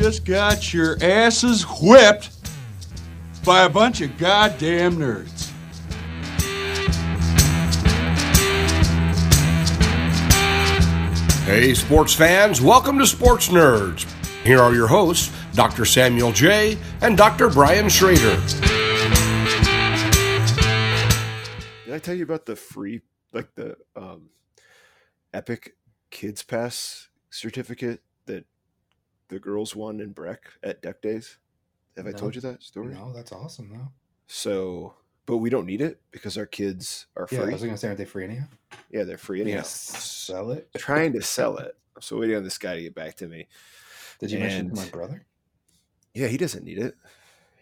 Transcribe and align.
just 0.00 0.24
got 0.24 0.72
your 0.72 0.96
asses 1.02 1.62
whipped 1.82 2.30
by 3.44 3.64
a 3.64 3.68
bunch 3.68 4.00
of 4.00 4.16
goddamn 4.16 4.96
nerds. 4.96 5.50
Hey, 11.44 11.74
sports 11.74 12.14
fans, 12.14 12.62
welcome 12.62 12.98
to 12.98 13.06
Sports 13.06 13.48
Nerds. 13.48 14.10
Here 14.42 14.58
are 14.58 14.72
your 14.72 14.86
hosts, 14.86 15.36
Dr. 15.52 15.84
Samuel 15.84 16.32
J. 16.32 16.78
and 17.02 17.18
Dr. 17.18 17.50
Brian 17.50 17.90
Schrader. 17.90 18.40
Did 21.84 21.94
I 21.94 21.98
tell 21.98 22.14
you 22.14 22.24
about 22.24 22.46
the 22.46 22.56
free, 22.56 23.02
like 23.34 23.54
the 23.54 23.76
um, 23.94 24.30
Epic 25.34 25.76
Kids 26.10 26.42
Pass 26.42 27.10
certificate 27.28 28.00
that 28.00 28.09
the 29.30 29.38
girls 29.38 29.74
won 29.74 30.00
in 30.00 30.10
Breck 30.12 30.42
at 30.62 30.82
Deck 30.82 31.00
Days? 31.02 31.38
Have 31.96 32.06
I 32.06 32.12
told 32.12 32.34
you 32.34 32.40
that 32.42 32.62
story? 32.62 32.94
No, 32.94 33.12
that's 33.12 33.32
awesome 33.32 33.70
though. 33.70 33.88
So, 34.26 34.94
but 35.26 35.38
we 35.38 35.50
don't 35.50 35.66
need 35.66 35.80
it 35.80 36.00
because 36.10 36.38
our 36.38 36.46
kids 36.46 37.06
are 37.16 37.26
free. 37.26 37.38
Yeah, 37.38 37.44
I 37.44 37.50
was 37.52 37.62
gonna 37.62 37.76
say, 37.76 37.88
aren't 37.88 37.98
they 37.98 38.04
free 38.04 38.24
anyhow? 38.24 38.44
Yeah, 38.90 39.04
they're 39.04 39.18
free 39.18 39.40
anyhow. 39.40 39.58
Yeah, 39.58 39.62
sell 39.62 40.50
it. 40.52 40.68
Trying 40.76 41.12
to 41.14 41.22
sell 41.22 41.56
it. 41.58 41.76
I'm 41.96 42.02
still 42.02 42.18
waiting 42.18 42.36
on 42.36 42.44
this 42.44 42.58
guy 42.58 42.76
to 42.76 42.82
get 42.82 42.94
back 42.94 43.16
to 43.16 43.26
me. 43.28 43.48
Did 44.20 44.30
you 44.30 44.38
mention 44.38 44.72
my 44.74 44.86
brother? 44.88 45.24
Yeah, 46.14 46.28
he 46.28 46.36
doesn't 46.36 46.64
need 46.64 46.78
it. 46.78 46.94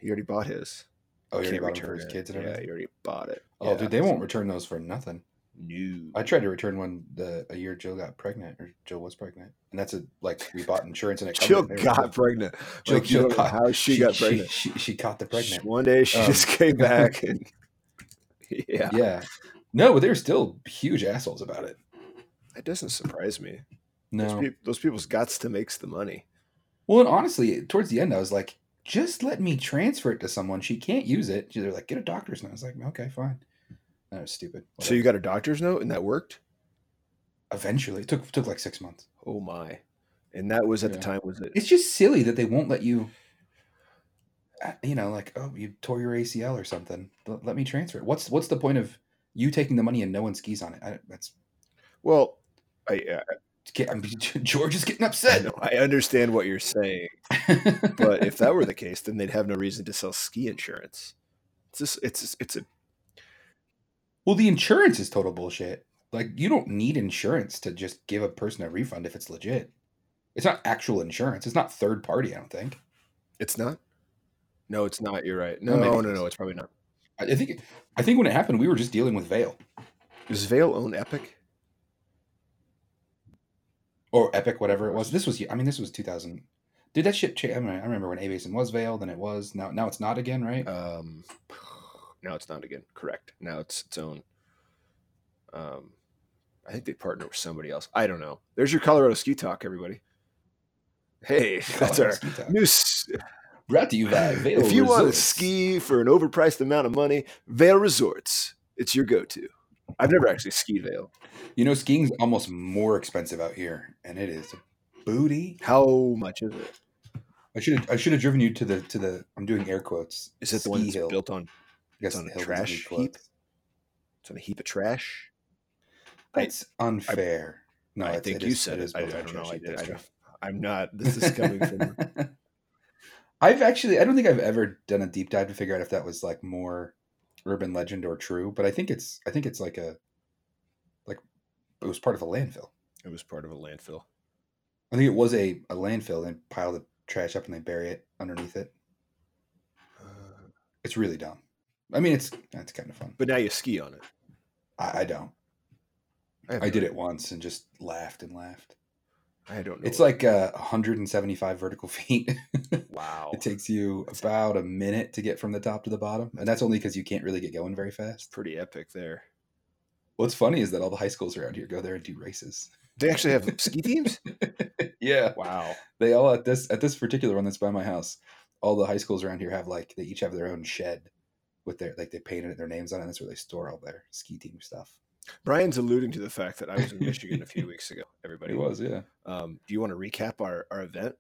He 0.01 0.09
already 0.09 0.23
bought 0.23 0.47
his. 0.47 0.85
Oh, 1.33 1.39
you 1.41 1.45
already 1.49 1.59
bought 1.59 1.79
it 1.79 1.85
for 1.85 1.95
his 1.95 2.05
kids 2.07 2.31
and 2.31 2.37
Yeah, 2.41 2.49
everything. 2.51 2.65
he 2.65 2.71
already 2.71 2.87
bought 3.03 3.29
it. 3.29 3.45
Oh, 3.61 3.73
Yeah. 3.73 3.77
dude, 3.79 3.91
they 3.91 4.01
won't 4.01 4.21
return 4.21 4.49
those 4.49 4.65
for 4.65 4.79
nothing. 4.79 5.23
No. 5.61 6.11
I 6.15 6.23
tried 6.23 6.41
to 6.43 6.49
return 6.49 6.79
one 6.79 7.05
the 7.15 7.47
a 7.51 7.57
year 7.57 7.75
Jill 7.75 7.97
got 7.97 8.17
pregnant, 8.17 8.59
or 8.61 8.73
Jill 8.85 9.01
was 9.01 9.15
pregnant, 9.15 9.51
and 9.73 9.79
that's 9.79 9.95
a 9.95 10.03
like 10.21 10.51
we 10.55 10.63
bought 10.65 10.85
insurance 10.85 11.21
and 11.23 11.31
it. 11.31 11.39
Jill 11.41 11.59
it 11.61 11.63
and 11.71 11.71
everything. 11.73 11.95
got 11.95 12.13
pregnant. 12.13 12.55
Jill, 12.85 12.95
Like, 12.95 13.03
you 13.05 13.09
Jill 13.19 13.23
don't 13.29 13.37
caught- 13.37 13.51
how 13.51 13.73
she, 13.73 13.99
got 13.99 14.15
pregnant. 14.15 14.51
She, 14.51 14.71
she, 14.73 14.95
caught 14.95 15.19
the 15.19 15.27
pregnant. 15.27 15.65
One 15.65 15.85
day 15.85 16.05
she 16.05 16.19
Um, 16.19 16.27
just 16.27 16.47
came 16.47 16.77
back 16.79 17.23
and 17.23 17.47
yeah, 18.69 18.91
Yeah. 18.93 19.23
No, 19.73 19.93
but 19.93 20.01
they 20.01 20.09
were 20.09 20.15
still 20.15 20.59
huge 20.67 21.05
assholes 21.05 21.43
about 21.43 21.65
it. 21.65 21.77
That 22.55 22.65
doesn't 22.65 22.89
surprise 22.89 23.41
me. 23.41 23.61
Those, 24.13 24.33
No. 24.33 24.41
peop 24.41 24.55
those 24.65 24.79
people's 24.79 25.07
guts 25.07 25.39
to 25.39 25.49
makes 25.51 25.77
the 25.77 25.87
money. 25.87 26.27
Well, 26.87 27.01
and 27.01 27.09
honestly, 27.09 27.61
towards 27.67 27.91
the 27.91 28.01
end, 28.01 28.15
I 28.15 28.19
was 28.19 28.33
like, 28.33 28.57
just 28.85 29.23
let 29.23 29.39
me 29.41 29.57
transfer 29.59 30.11
it 30.13 30.21
to 30.21 30.29
someone. 30.29 30.63
She 30.63 30.79
can't 30.79 31.05
use 31.05 31.29
it. 31.29 31.53
They're 31.55 31.71
like, 31.73 31.87
get 31.87 31.99
a 31.99 32.03
doctor's 32.03 32.43
note. 32.43 32.49
I 32.49 32.53
was 32.53 32.63
like, 32.63 32.75
okay, 32.87 33.11
fine. 33.11 33.39
That 34.11 34.23
was 34.23 34.31
stupid. 34.33 34.65
So 34.81 34.95
you 34.95 35.03
got 35.03 35.15
a 35.15 35.21
doctor's 35.21 35.61
note 35.61 35.83
and 35.83 35.91
that 35.91 36.03
worked. 36.03 36.41
eventually 37.53 38.03
it 38.03 38.09
took 38.09 38.31
took 38.33 38.47
like 38.47 38.59
six 38.59 38.81
months. 38.81 39.07
Oh 39.27 39.41
my! 39.41 39.79
And 40.35 40.51
that 40.51 40.67
was 40.67 40.85
at 40.85 40.93
the 40.93 40.99
time 40.99 41.21
was 41.25 41.41
it? 41.41 41.53
It's 41.55 41.67
just 41.67 41.95
silly 41.95 42.23
that 42.25 42.37
they 42.37 42.45
won't 42.47 42.69
let 42.69 42.83
you. 42.83 43.11
uh, 44.65 44.73
You 44.83 44.95
know, 44.95 45.11
like 45.11 45.33
oh, 45.37 45.53
you 45.55 45.75
tore 45.83 46.01
your 46.01 46.13
ACL 46.13 46.59
or 46.59 46.65
something. 46.65 47.11
Let, 47.27 47.55
me 47.57 47.65
transfer 47.65 47.99
it. 47.99 48.05
What's 48.05 48.31
what's 48.31 48.49
the 48.49 48.57
point 48.57 48.79
of 48.79 48.97
you 49.35 49.51
taking 49.51 49.77
the 49.77 49.83
money 49.83 50.03
and 50.03 50.11
no 50.13 50.23
one 50.23 50.35
skis 50.35 50.63
on 50.63 50.75
it? 50.75 50.83
I, 50.83 50.99
that's 51.09 51.33
Well, 52.03 52.39
I, 52.89 52.95
I, 52.95 53.21
get- 53.75 53.91
I'm, 53.91 54.03
George 54.43 54.75
is 54.75 54.85
getting 54.85 55.05
I 55.05 55.09
upset. 55.09 55.45
know 55.45 55.53
I 55.61 55.77
understand 55.77 56.33
what 56.33 56.47
you're 56.47 56.59
saying, 56.59 57.09
but 57.99 58.25
if 58.25 58.39
that 58.39 58.55
were 58.55 58.65
the 58.65 58.73
case, 58.75 59.03
then 59.03 59.19
they'd 59.19 59.31
have 59.31 59.47
no 59.47 59.55
reason 59.55 59.85
to 59.85 59.93
sell 59.93 60.13
ski 60.15 60.49
insurance. 60.49 61.15
It's 61.71 61.79
just 61.81 61.99
it's 62.03 62.37
it's 62.41 62.57
a 62.57 62.65
well, 64.29 64.35
the 64.35 64.47
insurance 64.47 65.01
is 65.01 65.09
total 65.09 65.33
bullshit. 65.33 65.87
Like 66.13 66.33
you 66.37 66.51
don't 66.51 66.69
need 66.69 66.99
insurance 66.99 67.59
to 67.61 67.71
just 67.71 68.07
give 68.07 68.23
a 68.23 68.29
person 68.29 68.63
a 68.63 68.69
refund 68.69 69.07
if 69.07 69.17
it's 69.17 69.31
legit. 69.31 69.71
It's 70.35 70.45
not 70.45 70.61
actual 70.67 71.01
insurance. 71.01 71.47
It's 71.47 71.55
not 71.55 71.73
third 71.73 72.05
party. 72.05 72.35
I 72.35 72.37
don't 72.37 72.51
think. 72.51 72.79
it's 73.41 73.57
not. 73.57 73.79
No, 74.69 74.85
it's 74.85 75.01
not. 75.01 75.25
You're 75.25 75.39
right. 75.39 75.57
No, 75.63 75.77
no, 75.77 76.03
no, 76.03 76.13
no. 76.13 76.27
It's 76.27 76.37
probably 76.37 76.53
not. 76.53 76.69
I 77.19 77.35
think. 77.35 77.63
I 77.97 78.03
think 78.03 78.19
when 78.19 78.27
it 78.27 78.35
happened, 78.35 78.61
we 78.61 78.69
were 78.69 78.75
just 78.75 78.93
dealing 78.93 79.15
with 79.15 79.25
Vail 79.25 79.57
Does 80.29 80.45
Vail 80.45 80.75
own 80.75 80.95
Epic? 80.95 81.39
or 84.13 84.31
Epic, 84.37 84.61
whatever 84.61 84.91
it 84.91 84.95
was. 84.95 85.11
This 85.11 85.27
was. 85.27 85.43
I 85.49 85.55
mean, 85.55 85.65
this 85.65 85.79
was 85.79 85.91
2000. 85.91 86.43
Did 86.93 87.05
that 87.07 87.17
shit 87.17 87.35
change? 87.35 87.57
I, 87.57 87.61
mean, 87.61 87.71
I 87.71 87.83
remember 87.83 88.11
when 88.11 88.19
A 88.19 88.29
Basin 88.29 88.53
was 88.53 88.69
Vail, 88.69 88.99
then 88.99 89.09
it 89.09 89.17
was. 89.17 89.55
Now, 89.55 89.71
now 89.71 89.87
it's 89.87 90.01
not 90.01 90.19
again, 90.19 90.45
right? 90.45 90.69
Um, 90.69 91.25
no, 92.23 92.35
it's 92.35 92.49
not 92.49 92.65
again. 92.65 92.83
Correct. 92.95 93.33
Now 93.41 93.59
it's 93.61 93.83
its 93.83 93.99
own. 93.99 94.23
Um, 95.53 95.91
I 96.67 96.73
think 96.73 96.85
they 96.85 96.93
partner 96.93 97.27
with 97.27 97.37
somebody 97.37 97.71
else. 97.71 97.89
I 97.95 98.07
don't 98.07 98.21
know. 98.21 98.41
There's 98.55 98.73
your 98.73 98.81
Colorado 98.81 99.15
ski 99.15 99.35
talk, 99.35 99.65
everybody. 99.65 100.01
Hey, 101.25 101.61
that's 101.79 101.99
our 101.99 102.13
new. 102.51 102.63
s- 102.63 103.09
Brought 103.69 103.91
to 103.91 103.97
you 103.97 104.09
by 104.11 104.35
Vail. 104.35 104.61
If 104.65 104.73
you 104.73 104.85
want 104.87 105.09
to 105.09 105.13
ski 105.13 105.79
for 105.79 106.01
an 106.01 106.07
overpriced 106.07 106.61
amount 106.63 106.87
of 106.87 106.95
money, 106.95 107.25
Vail 107.47 107.77
Resorts. 107.77 108.55
It's 108.79 108.95
your 108.95 109.05
go-to. 109.05 109.47
I've 109.99 110.11
never 110.11 110.27
actually 110.29 110.53
skied 110.53 110.85
Vail. 110.85 111.11
you 111.57 111.65
know, 111.67 111.75
skiing's 111.75 112.11
almost 112.21 112.49
more 112.49 112.97
expensive 112.97 113.41
out 113.41 113.53
here, 113.53 113.97
and 114.05 114.19
it 114.19 114.29
is 114.31 114.55
booty. 115.05 115.59
How 115.61 116.15
much 116.17 116.41
is 116.43 116.55
it? 116.55 116.81
I 117.57 117.61
should 117.61 117.79
have. 117.79 117.91
I 117.91 117.97
should 117.97 118.13
have 118.13 118.21
driven 118.23 118.41
you 118.41 118.55
to 118.55 118.65
the 118.65 118.81
to 118.83 118.99
the. 118.99 119.25
I'm 119.37 119.45
doing 119.45 119.69
air 119.69 119.81
quotes. 119.81 120.31
Is 120.41 120.53
it 120.55 120.63
the 120.63 120.71
one 120.71 120.83
that's 120.85 120.95
hill. 120.95 121.09
built 121.09 121.29
on? 121.29 121.49
I 122.01 122.03
guess 122.03 122.17
on 122.17 122.23
a 122.23 122.25
the 122.29 122.31
hill 122.35 122.43
trash 122.45 122.87
heap? 122.89 123.17
It's 124.21 124.31
on 124.31 124.37
a 124.37 124.41
heap 124.41 124.59
of 124.61 124.65
trash. 124.67 125.31
I- 126.35 126.43
That's 126.43 126.67
unfair. 126.79 127.63
no, 127.97 128.07
I 128.07 128.09
it's- 128.11 128.25
think 128.25 128.43
you 128.43 128.49
is- 128.49 128.61
said 128.61 128.79
it. 128.81 128.93
I, 128.95 128.99
I 129.01 129.03
built 129.03 129.15
on 129.15 129.25
don't 129.25 129.35
know. 129.35 129.41
trash 129.43 129.51
I, 129.51 129.55
heap, 129.55 129.63
that's 129.67 129.83
I, 129.83 129.87
true. 129.87 129.97
I'm 130.43 130.61
not. 130.61 130.91
This 130.97 131.17
is 131.17 131.31
coming 131.33 131.59
from. 131.59 131.97
I've 133.41 133.63
actually 133.63 133.99
I 134.01 134.05
don't 134.05 134.17
think 134.17 134.27
I've 134.27 134.39
ever 134.41 134.81
done 134.89 135.03
a 135.03 135.07
deep 135.07 135.31
dive 135.31 135.47
to 135.49 135.55
figure 135.55 135.75
out 135.75 135.81
if 135.81 135.91
that 135.91 136.05
was 136.05 136.23
like 136.25 136.43
more 136.43 136.95
urban 137.47 137.73
legend 137.73 138.05
or 138.05 138.17
true, 138.17 138.51
but 138.53 138.67
I 138.67 138.71
think 138.73 138.91
it's 138.91 139.21
I 139.27 139.31
think 139.31 139.47
it's 139.47 139.61
like 139.61 139.79
a 139.79 139.97
like 141.07 141.19
it 141.81 141.87
was 141.87 141.99
part 142.01 142.17
of 142.17 142.23
a 142.23 142.27
landfill. 142.27 142.71
It 143.05 143.13
was 143.13 143.23
part 143.23 143.45
of 143.45 143.53
a 143.53 143.57
landfill. 143.57 144.03
I 144.93 144.97
think 144.97 145.07
it 145.07 145.15
was 145.15 145.35
a, 145.35 145.61
a 145.71 145.75
landfill 145.77 146.27
and 146.27 146.41
pile 146.49 146.73
the 146.73 146.85
trash 147.07 147.37
up 147.37 147.45
and 147.45 147.55
they 147.55 147.61
bury 147.61 147.91
it 147.91 148.07
underneath 148.19 148.57
it. 148.57 148.73
Uh, 150.01 150.49
It's 150.83 150.97
really 150.97 151.17
dumb. 151.17 151.39
I 151.93 152.01
mean 152.01 152.13
it's 152.13 152.31
that's 152.53 152.73
kind 152.73 152.91
of 152.91 152.97
fun. 152.97 153.15
but 153.19 153.29
now 153.29 153.37
you 153.37 153.51
ski 153.51 153.81
on 153.81 153.95
it. 153.95 154.03
I, 154.79 155.01
I 155.01 155.05
don't. 155.05 155.31
have 156.51 156.63
I 156.63 156.71
did 156.71 156.83
it 156.83 156.95
once 156.95 157.33
and 157.33 157.41
just 157.43 157.67
laughed 157.81 158.23
and 158.23 158.35
laughed. 158.35 158.77
I 159.51 159.63
don't 159.63 159.81
know. 159.81 159.87
It's 159.89 159.99
like 159.99 160.25
uh, 160.25 160.51
175 160.53 161.59
vertical 161.59 161.89
feet. 161.99 162.31
wow. 162.91 163.31
it 163.33 163.41
takes 163.41 163.69
you 163.69 164.07
about 164.21 164.59
a 164.59 164.63
minute 164.63 165.15
to 165.15 165.23
get 165.23 165.39
from 165.41 165.53
the 165.53 165.61
top 165.61 165.85
to 165.85 165.91
the 165.91 165.97
bottom, 165.97 166.31
and 166.39 166.47
that's 166.47 166.61
only 166.63 166.77
because 166.79 166.95
you 166.97 167.03
can't 167.03 167.25
really 167.25 167.41
get 167.41 167.55
going 167.55 167.75
very 167.75 167.91
fast. 167.91 168.31
pretty 168.31 168.59
epic 168.59 168.93
there. 168.93 169.23
What's 170.17 170.35
funny 170.35 170.61
is 170.61 170.71
that 170.73 170.83
all 170.83 170.91
the 170.91 170.97
high 170.97 171.09
schools 171.09 171.37
around 171.39 171.55
here 171.57 171.67
go 171.67 171.81
there 171.81 171.95
and 171.95 172.05
do 172.05 172.19
races. 172.19 172.71
They 172.99 173.09
actually 173.09 173.33
have 173.33 173.49
ski 173.59 173.81
teams. 173.81 174.21
yeah, 175.01 175.33
Wow. 175.37 175.75
they 175.99 176.13
all 176.13 176.31
at 176.35 176.45
this 176.45 176.71
at 176.71 176.81
this 176.83 176.97
particular 176.97 177.35
one 177.37 177.45
that's 177.45 177.57
by 177.57 177.71
my 177.71 177.85
house. 177.85 178.19
All 178.61 178.77
the 178.77 178.85
high 178.87 178.97
schools 178.99 179.25
around 179.25 179.39
here 179.41 179.51
have 179.51 179.67
like 179.69 179.95
they 179.97 180.03
each 180.03 180.21
have 180.21 180.35
their 180.35 180.49
own 180.49 180.63
shed 180.65 181.09
with 181.69 181.79
their 181.79 181.95
like 181.97 182.11
they 182.11 182.19
painted 182.19 182.59
their 182.59 182.67
names 182.67 182.93
on 182.93 182.99
it. 182.99 183.03
And 183.03 183.09
that's 183.11 183.21
where 183.21 183.31
they 183.31 183.37
store 183.37 183.71
all 183.71 183.81
their 183.85 184.03
ski 184.11 184.39
team 184.39 184.59
stuff. 184.61 184.93
Brian's 185.45 185.77
alluding 185.79 186.11
to 186.13 186.21
the 186.21 186.31
fact 186.31 186.59
that 186.59 186.71
I 186.71 186.77
was 186.77 186.91
in 186.93 186.99
Michigan 187.05 187.43
a 187.43 187.47
few 187.47 187.67
weeks 187.67 187.91
ago. 187.91 188.03
Everybody 188.25 188.55
It 188.55 188.57
was, 188.57 188.81
yeah. 188.81 189.03
Um, 189.27 189.61
do 189.67 189.75
you 189.75 189.81
want 189.81 189.93
to 189.93 189.99
recap 189.99 190.41
our, 190.41 190.67
our 190.71 190.83
event? 190.83 191.15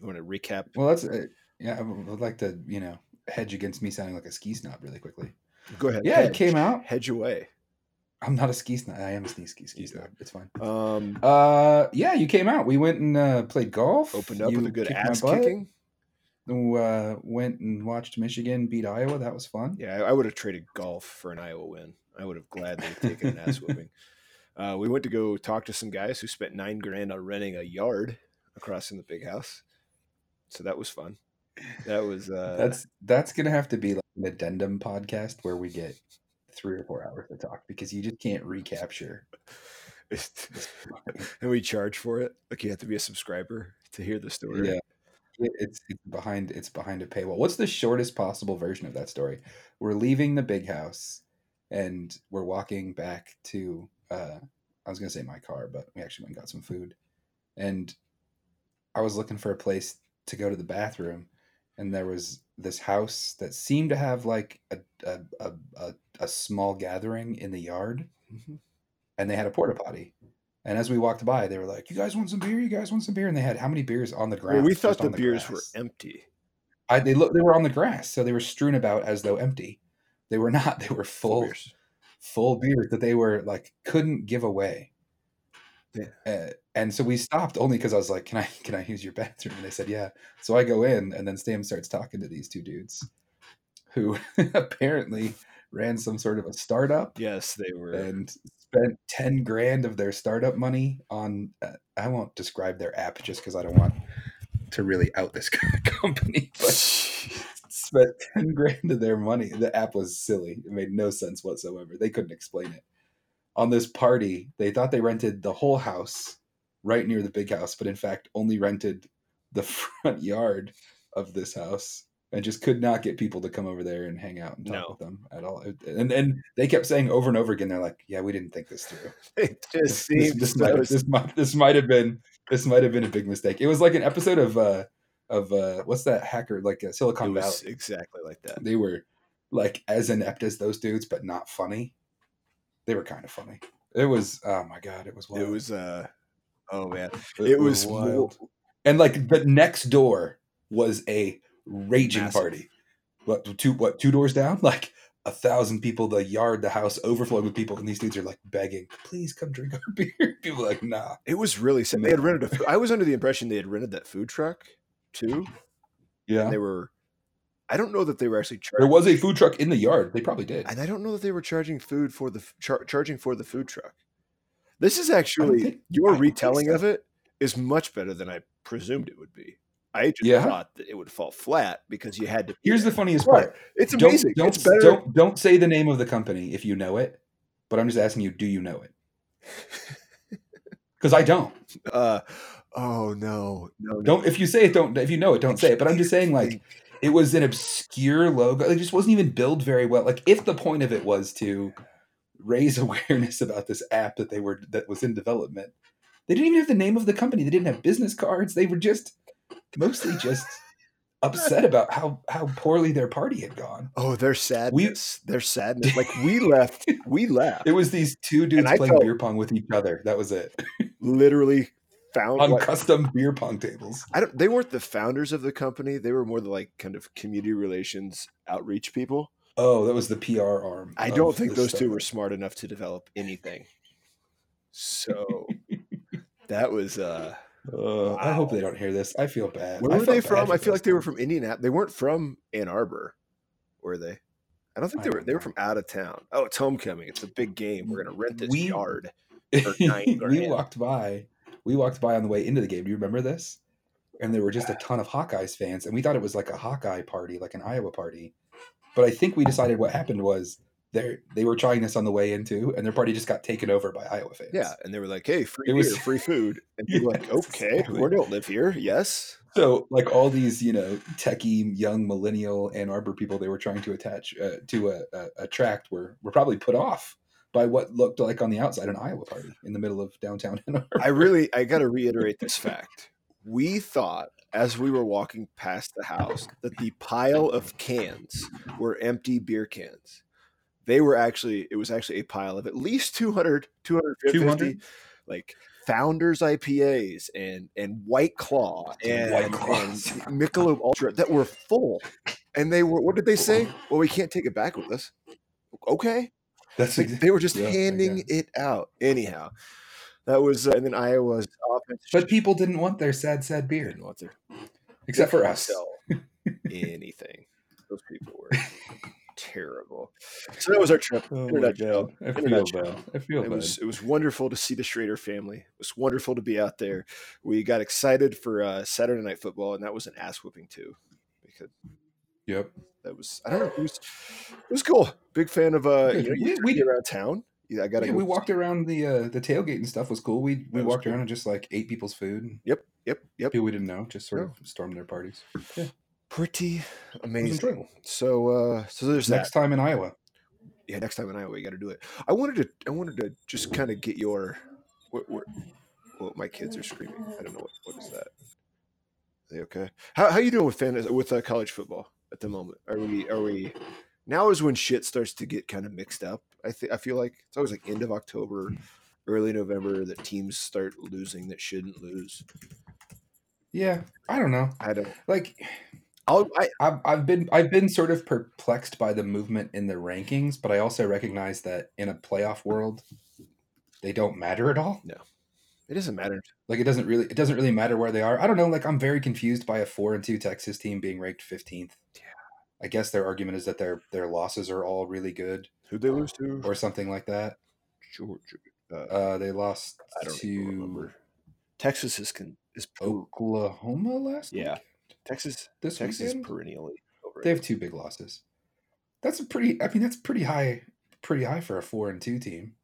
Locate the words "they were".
71.48-71.66, 77.34-77.54, 78.22-78.40, 80.30-80.50, 80.80-81.04, 83.00-83.42, 97.54-97.92, 138.64-139.04, 142.86-143.04, 166.52-166.90, 168.18-168.38, 171.22-171.40, 204.30-204.62, 208.54-208.76, 225.98-226.24, 240.82-241.02, 245.04-245.22, 245.22-245.40, 261.34-261.56, 264.92-265.06, 273.38-273.58, 290.86-291.16, 302.72-303.00, 307.20-307.38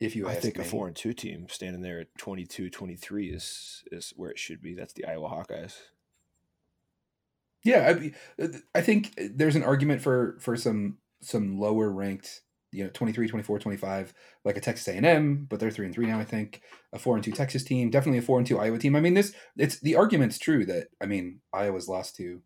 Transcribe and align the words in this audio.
If 0.00 0.16
you 0.16 0.28
I 0.28 0.34
think 0.34 0.58
a 0.58 0.64
four 0.64 0.88
and 0.88 0.96
two 0.96 1.12
team 1.12 1.46
standing 1.48 1.80
there 1.80 2.00
at 2.00 2.08
22 2.18 2.70
23 2.70 3.30
is 3.30 3.84
is 3.92 4.12
where 4.16 4.30
it 4.30 4.38
should 4.38 4.60
be. 4.60 4.74
That's 4.74 4.92
the 4.92 5.04
Iowa 5.06 5.28
Hawkeyes. 5.28 5.76
Yeah, 7.64 7.96
I, 8.38 8.50
I 8.74 8.80
think 8.80 9.14
there's 9.16 9.54
an 9.54 9.62
argument 9.62 10.02
for 10.02 10.36
for 10.40 10.56
some 10.56 10.98
some 11.20 11.58
lower 11.60 11.90
ranked, 11.90 12.42
you 12.72 12.84
know, 12.84 12.90
23, 12.90 13.28
24, 13.28 13.58
25, 13.58 14.14
like 14.44 14.56
a 14.56 14.60
Texas 14.60 14.88
A&M, 14.88 15.46
but 15.48 15.60
they're 15.60 15.70
3 15.70 15.86
and 15.86 15.94
3 15.94 16.06
now, 16.06 16.18
I 16.18 16.24
think. 16.24 16.62
A 16.92 16.98
4 16.98 17.16
and 17.16 17.24
2 17.24 17.30
Texas 17.32 17.62
team, 17.62 17.90
definitely 17.90 18.18
a 18.18 18.22
4 18.22 18.38
and 18.38 18.46
2 18.46 18.58
Iowa 18.58 18.78
team. 18.78 18.96
I 18.96 19.00
mean, 19.00 19.14
this 19.14 19.34
it's 19.56 19.78
the 19.80 19.96
argument's 19.96 20.38
true 20.38 20.64
that 20.66 20.88
I 21.00 21.06
mean, 21.06 21.40
Iowa's 21.52 21.88
lost 21.88 22.16
to 22.16 22.40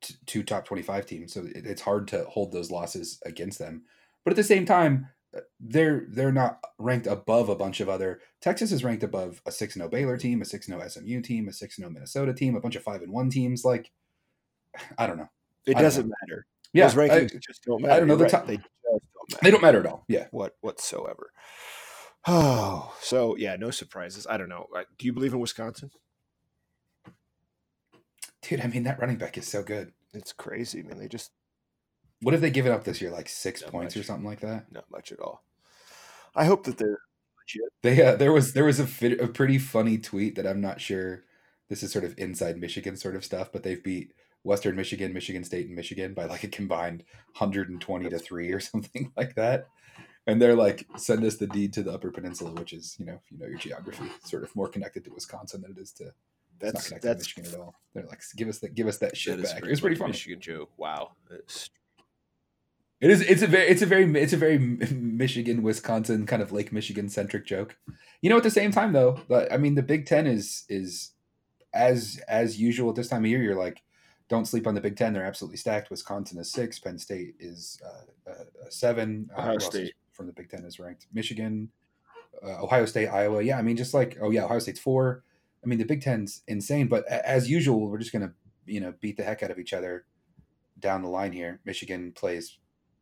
t- 0.00 0.14
two 0.26 0.42
top 0.42 0.64
25 0.64 1.06
teams, 1.06 1.32
so 1.32 1.42
it, 1.42 1.66
it's 1.66 1.82
hard 1.82 2.08
to 2.08 2.24
hold 2.24 2.52
those 2.52 2.70
losses 2.70 3.20
against 3.24 3.58
them. 3.58 3.82
But 4.24 4.32
at 4.32 4.36
the 4.36 4.44
same 4.44 4.64
time, 4.64 5.08
uh, 5.36 5.40
they're 5.60 6.06
they're 6.08 6.32
not 6.32 6.60
ranked 6.78 7.06
above 7.06 7.48
a 7.48 7.56
bunch 7.56 7.80
of 7.80 7.88
other 7.88 8.20
Texas 8.40 8.72
is 8.72 8.82
ranked 8.82 9.04
above 9.04 9.40
a 9.46 9.52
6 9.52 9.74
0 9.74 9.88
Baylor 9.88 10.16
team, 10.16 10.42
a 10.42 10.44
6 10.44 10.66
0 10.66 10.88
SMU 10.88 11.20
team, 11.20 11.48
a 11.48 11.52
6 11.52 11.76
0 11.76 11.90
Minnesota 11.90 12.32
team, 12.32 12.56
a 12.56 12.60
bunch 12.60 12.76
of 12.76 12.82
5 12.82 13.02
and 13.02 13.12
1 13.12 13.30
teams 13.30 13.64
like 13.64 13.92
I 14.98 15.06
don't 15.06 15.18
know. 15.18 15.30
It 15.66 15.76
I 15.76 15.82
doesn't 15.82 16.10
matter. 16.22 16.46
Yeah, 16.72 16.86
Those 16.88 16.94
rankings 16.94 17.34
I- 17.34 17.38
just 17.40 17.64
don't 17.64 17.82
matter. 17.82 18.00
don't 18.00 18.08
know, 18.08 18.16
the 18.16 18.24
right. 18.24 18.30
top- 18.30 18.46
They 18.46 18.56
don't 18.56 18.64
matter. 18.92 19.38
they 19.42 19.50
don't 19.50 19.62
matter 19.62 19.80
at 19.80 19.86
all. 19.86 20.04
Yeah. 20.08 20.26
what 20.30 20.56
whatsoever. 20.60 21.30
Oh, 22.26 22.94
so 23.00 23.34
yeah, 23.36 23.56
no 23.56 23.70
surprises. 23.70 24.26
I 24.28 24.36
don't 24.36 24.48
know. 24.48 24.66
Do 24.98 25.06
you 25.06 25.12
believe 25.12 25.32
in 25.32 25.40
Wisconsin? 25.40 25.90
Dude, 28.42 28.60
I 28.60 28.66
mean 28.66 28.84
that 28.84 28.98
running 29.00 29.16
back 29.16 29.36
is 29.38 29.46
so 29.46 29.62
good. 29.62 29.92
It's 30.12 30.32
crazy, 30.32 30.82
man. 30.82 30.98
They 30.98 31.08
just 31.08 31.30
What 32.22 32.32
have 32.32 32.40
they 32.40 32.50
given 32.50 32.72
up 32.72 32.84
this 32.84 33.00
year? 33.00 33.10
Like 33.10 33.28
six 33.28 33.62
Not 33.62 33.70
points 33.70 33.96
or 33.96 34.02
something 34.02 34.26
like 34.26 34.40
that. 34.40 34.70
not 34.72 34.90
much 34.90 35.12
at 35.12 35.20
all. 35.20 35.44
I 36.34 36.44
hope 36.44 36.64
that 36.64 36.78
they're 36.78 36.98
legit. 37.38 37.72
They 37.82 38.02
uh, 38.04 38.16
there 38.16 38.32
was 38.32 38.52
there 38.52 38.64
was 38.64 38.80
a 38.80 38.86
fit, 38.86 39.20
a 39.20 39.28
pretty 39.28 39.58
funny 39.58 39.98
tweet 39.98 40.36
that 40.36 40.46
I'm 40.46 40.60
not 40.60 40.80
sure. 40.80 41.24
This 41.68 41.82
is 41.82 41.92
sort 41.92 42.04
of 42.04 42.14
inside 42.18 42.58
Michigan 42.58 42.96
sort 42.96 43.14
of 43.14 43.24
stuff, 43.24 43.52
but 43.52 43.62
they've 43.62 43.82
beat 43.82 44.12
Western 44.42 44.76
Michigan, 44.76 45.12
Michigan 45.12 45.44
State, 45.44 45.66
and 45.66 45.76
Michigan 45.76 46.14
by 46.14 46.24
like 46.26 46.44
a 46.44 46.48
combined 46.48 47.04
120 47.38 48.08
to 48.08 48.18
three 48.18 48.50
or 48.52 48.60
something 48.70 49.12
like 49.16 49.34
that. 49.34 49.68
And 50.26 50.40
they're 50.40 50.54
like, 50.56 50.86
send 50.96 51.24
us 51.24 51.36
the 51.36 51.46
deed 51.46 51.72
to 51.74 51.82
the 51.82 51.92
Upper 51.92 52.10
Peninsula, 52.10 52.52
which 52.52 52.72
is 52.72 52.96
you 52.98 53.06
know 53.06 53.14
if 53.14 53.30
you 53.30 53.38
know 53.38 53.46
your 53.46 53.58
geography, 53.58 54.04
sort 54.24 54.42
of 54.44 54.54
more 54.54 54.68
connected 54.68 55.04
to 55.04 55.10
Wisconsin 55.10 55.62
than 55.62 55.72
it 55.72 55.78
is 55.78 55.92
to 55.92 56.12
That's 56.58 56.74
not 56.74 56.84
connected 56.84 57.08
that's 57.08 57.26
to 57.34 57.40
Michigan 57.40 57.58
at 57.60 57.64
all. 57.64 57.74
They're 57.94 58.06
like, 58.06 58.20
give 58.36 58.48
us 58.48 58.58
that, 58.60 58.74
give 58.74 58.86
us 58.86 58.98
that 58.98 59.16
shit 59.16 59.38
that 59.38 59.44
is 59.44 59.50
back. 59.52 59.60
very 59.60 59.70
It 59.70 59.72
was 59.72 59.80
pretty 59.80 59.96
funny. 59.96 60.12
Michigan 60.12 60.40
joke. 60.40 60.70
Wow. 60.76 61.12
It's- 61.30 61.70
It 63.00 63.10
is. 63.10 63.22
It's 63.22 63.40
a 63.42 63.46
very. 63.46 63.66
It's 63.68 63.80
a 63.82 63.86
very. 63.86 64.04
It's 64.20 64.34
a 64.34 64.36
very 64.36 64.58
Michigan, 64.58 65.62
Wisconsin 65.62 66.26
kind 66.26 66.42
of 66.42 66.52
Lake 66.52 66.70
Michigan 66.70 67.08
centric 67.08 67.46
joke. 67.46 67.76
You 68.20 68.28
know, 68.28 68.36
at 68.36 68.42
the 68.42 68.50
same 68.50 68.72
time 68.72 68.92
though, 68.92 69.20
but, 69.26 69.50
I 69.50 69.56
mean, 69.56 69.74
the 69.74 69.82
Big 69.82 70.04
Ten 70.04 70.26
is 70.26 70.64
is 70.68 71.12
as 71.72 72.20
as 72.28 72.60
usual 72.60 72.90
at 72.90 72.96
this 72.96 73.08
time 73.08 73.24
of 73.24 73.30
year. 73.30 73.42
You're 73.42 73.56
like, 73.56 73.80
don't 74.30 74.46
sleep 74.46 74.66
on 74.66 74.74
the 74.74 74.80
Big 74.80 74.96
Ten. 74.96 75.12
They're 75.12 75.24
absolutely 75.26 75.58
stacked. 75.58 75.90
Wisconsin 75.90 76.38
is 76.38 76.50
six. 76.50 76.78
Penn 76.78 76.96
State 76.98 77.34
is 77.40 77.78
uh, 77.84 78.30
uh, 78.30 78.34
uh, 78.34 78.70
seven. 78.70 79.28
Ohio 79.36 79.46
who 79.46 79.52
else 79.54 79.64
is 79.64 79.68
State. 79.70 79.94
from 80.12 80.26
the 80.28 80.32
Big 80.32 80.48
Ten 80.48 80.64
is 80.64 80.78
ranked. 80.78 81.08
Michigan, 81.12 81.68
uh, 82.42 82.62
Ohio 82.62 82.86
State, 82.86 83.08
Iowa. 83.08 83.42
Yeah, 83.42 83.58
I 83.58 83.62
mean, 83.62 83.76
just 83.76 83.92
like 83.92 84.16
oh 84.22 84.30
yeah, 84.30 84.44
Ohio 84.44 84.60
State's 84.60 84.80
four. 84.80 85.24
I 85.62 85.66
mean, 85.66 85.78
the 85.78 85.84
Big 85.84 86.00
Ten's 86.00 86.42
insane. 86.46 86.86
But 86.86 87.04
a- 87.10 87.28
as 87.28 87.50
usual, 87.50 87.90
we're 87.90 87.98
just 87.98 88.12
gonna 88.12 88.32
you 88.64 88.80
know 88.80 88.94
beat 89.00 89.16
the 89.16 89.24
heck 89.24 89.42
out 89.42 89.50
of 89.50 89.58
each 89.58 89.72
other 89.72 90.06
down 90.78 91.02
the 91.02 91.08
line 91.08 91.32
here. 91.32 91.60
Michigan 91.64 92.12
plays 92.12 92.58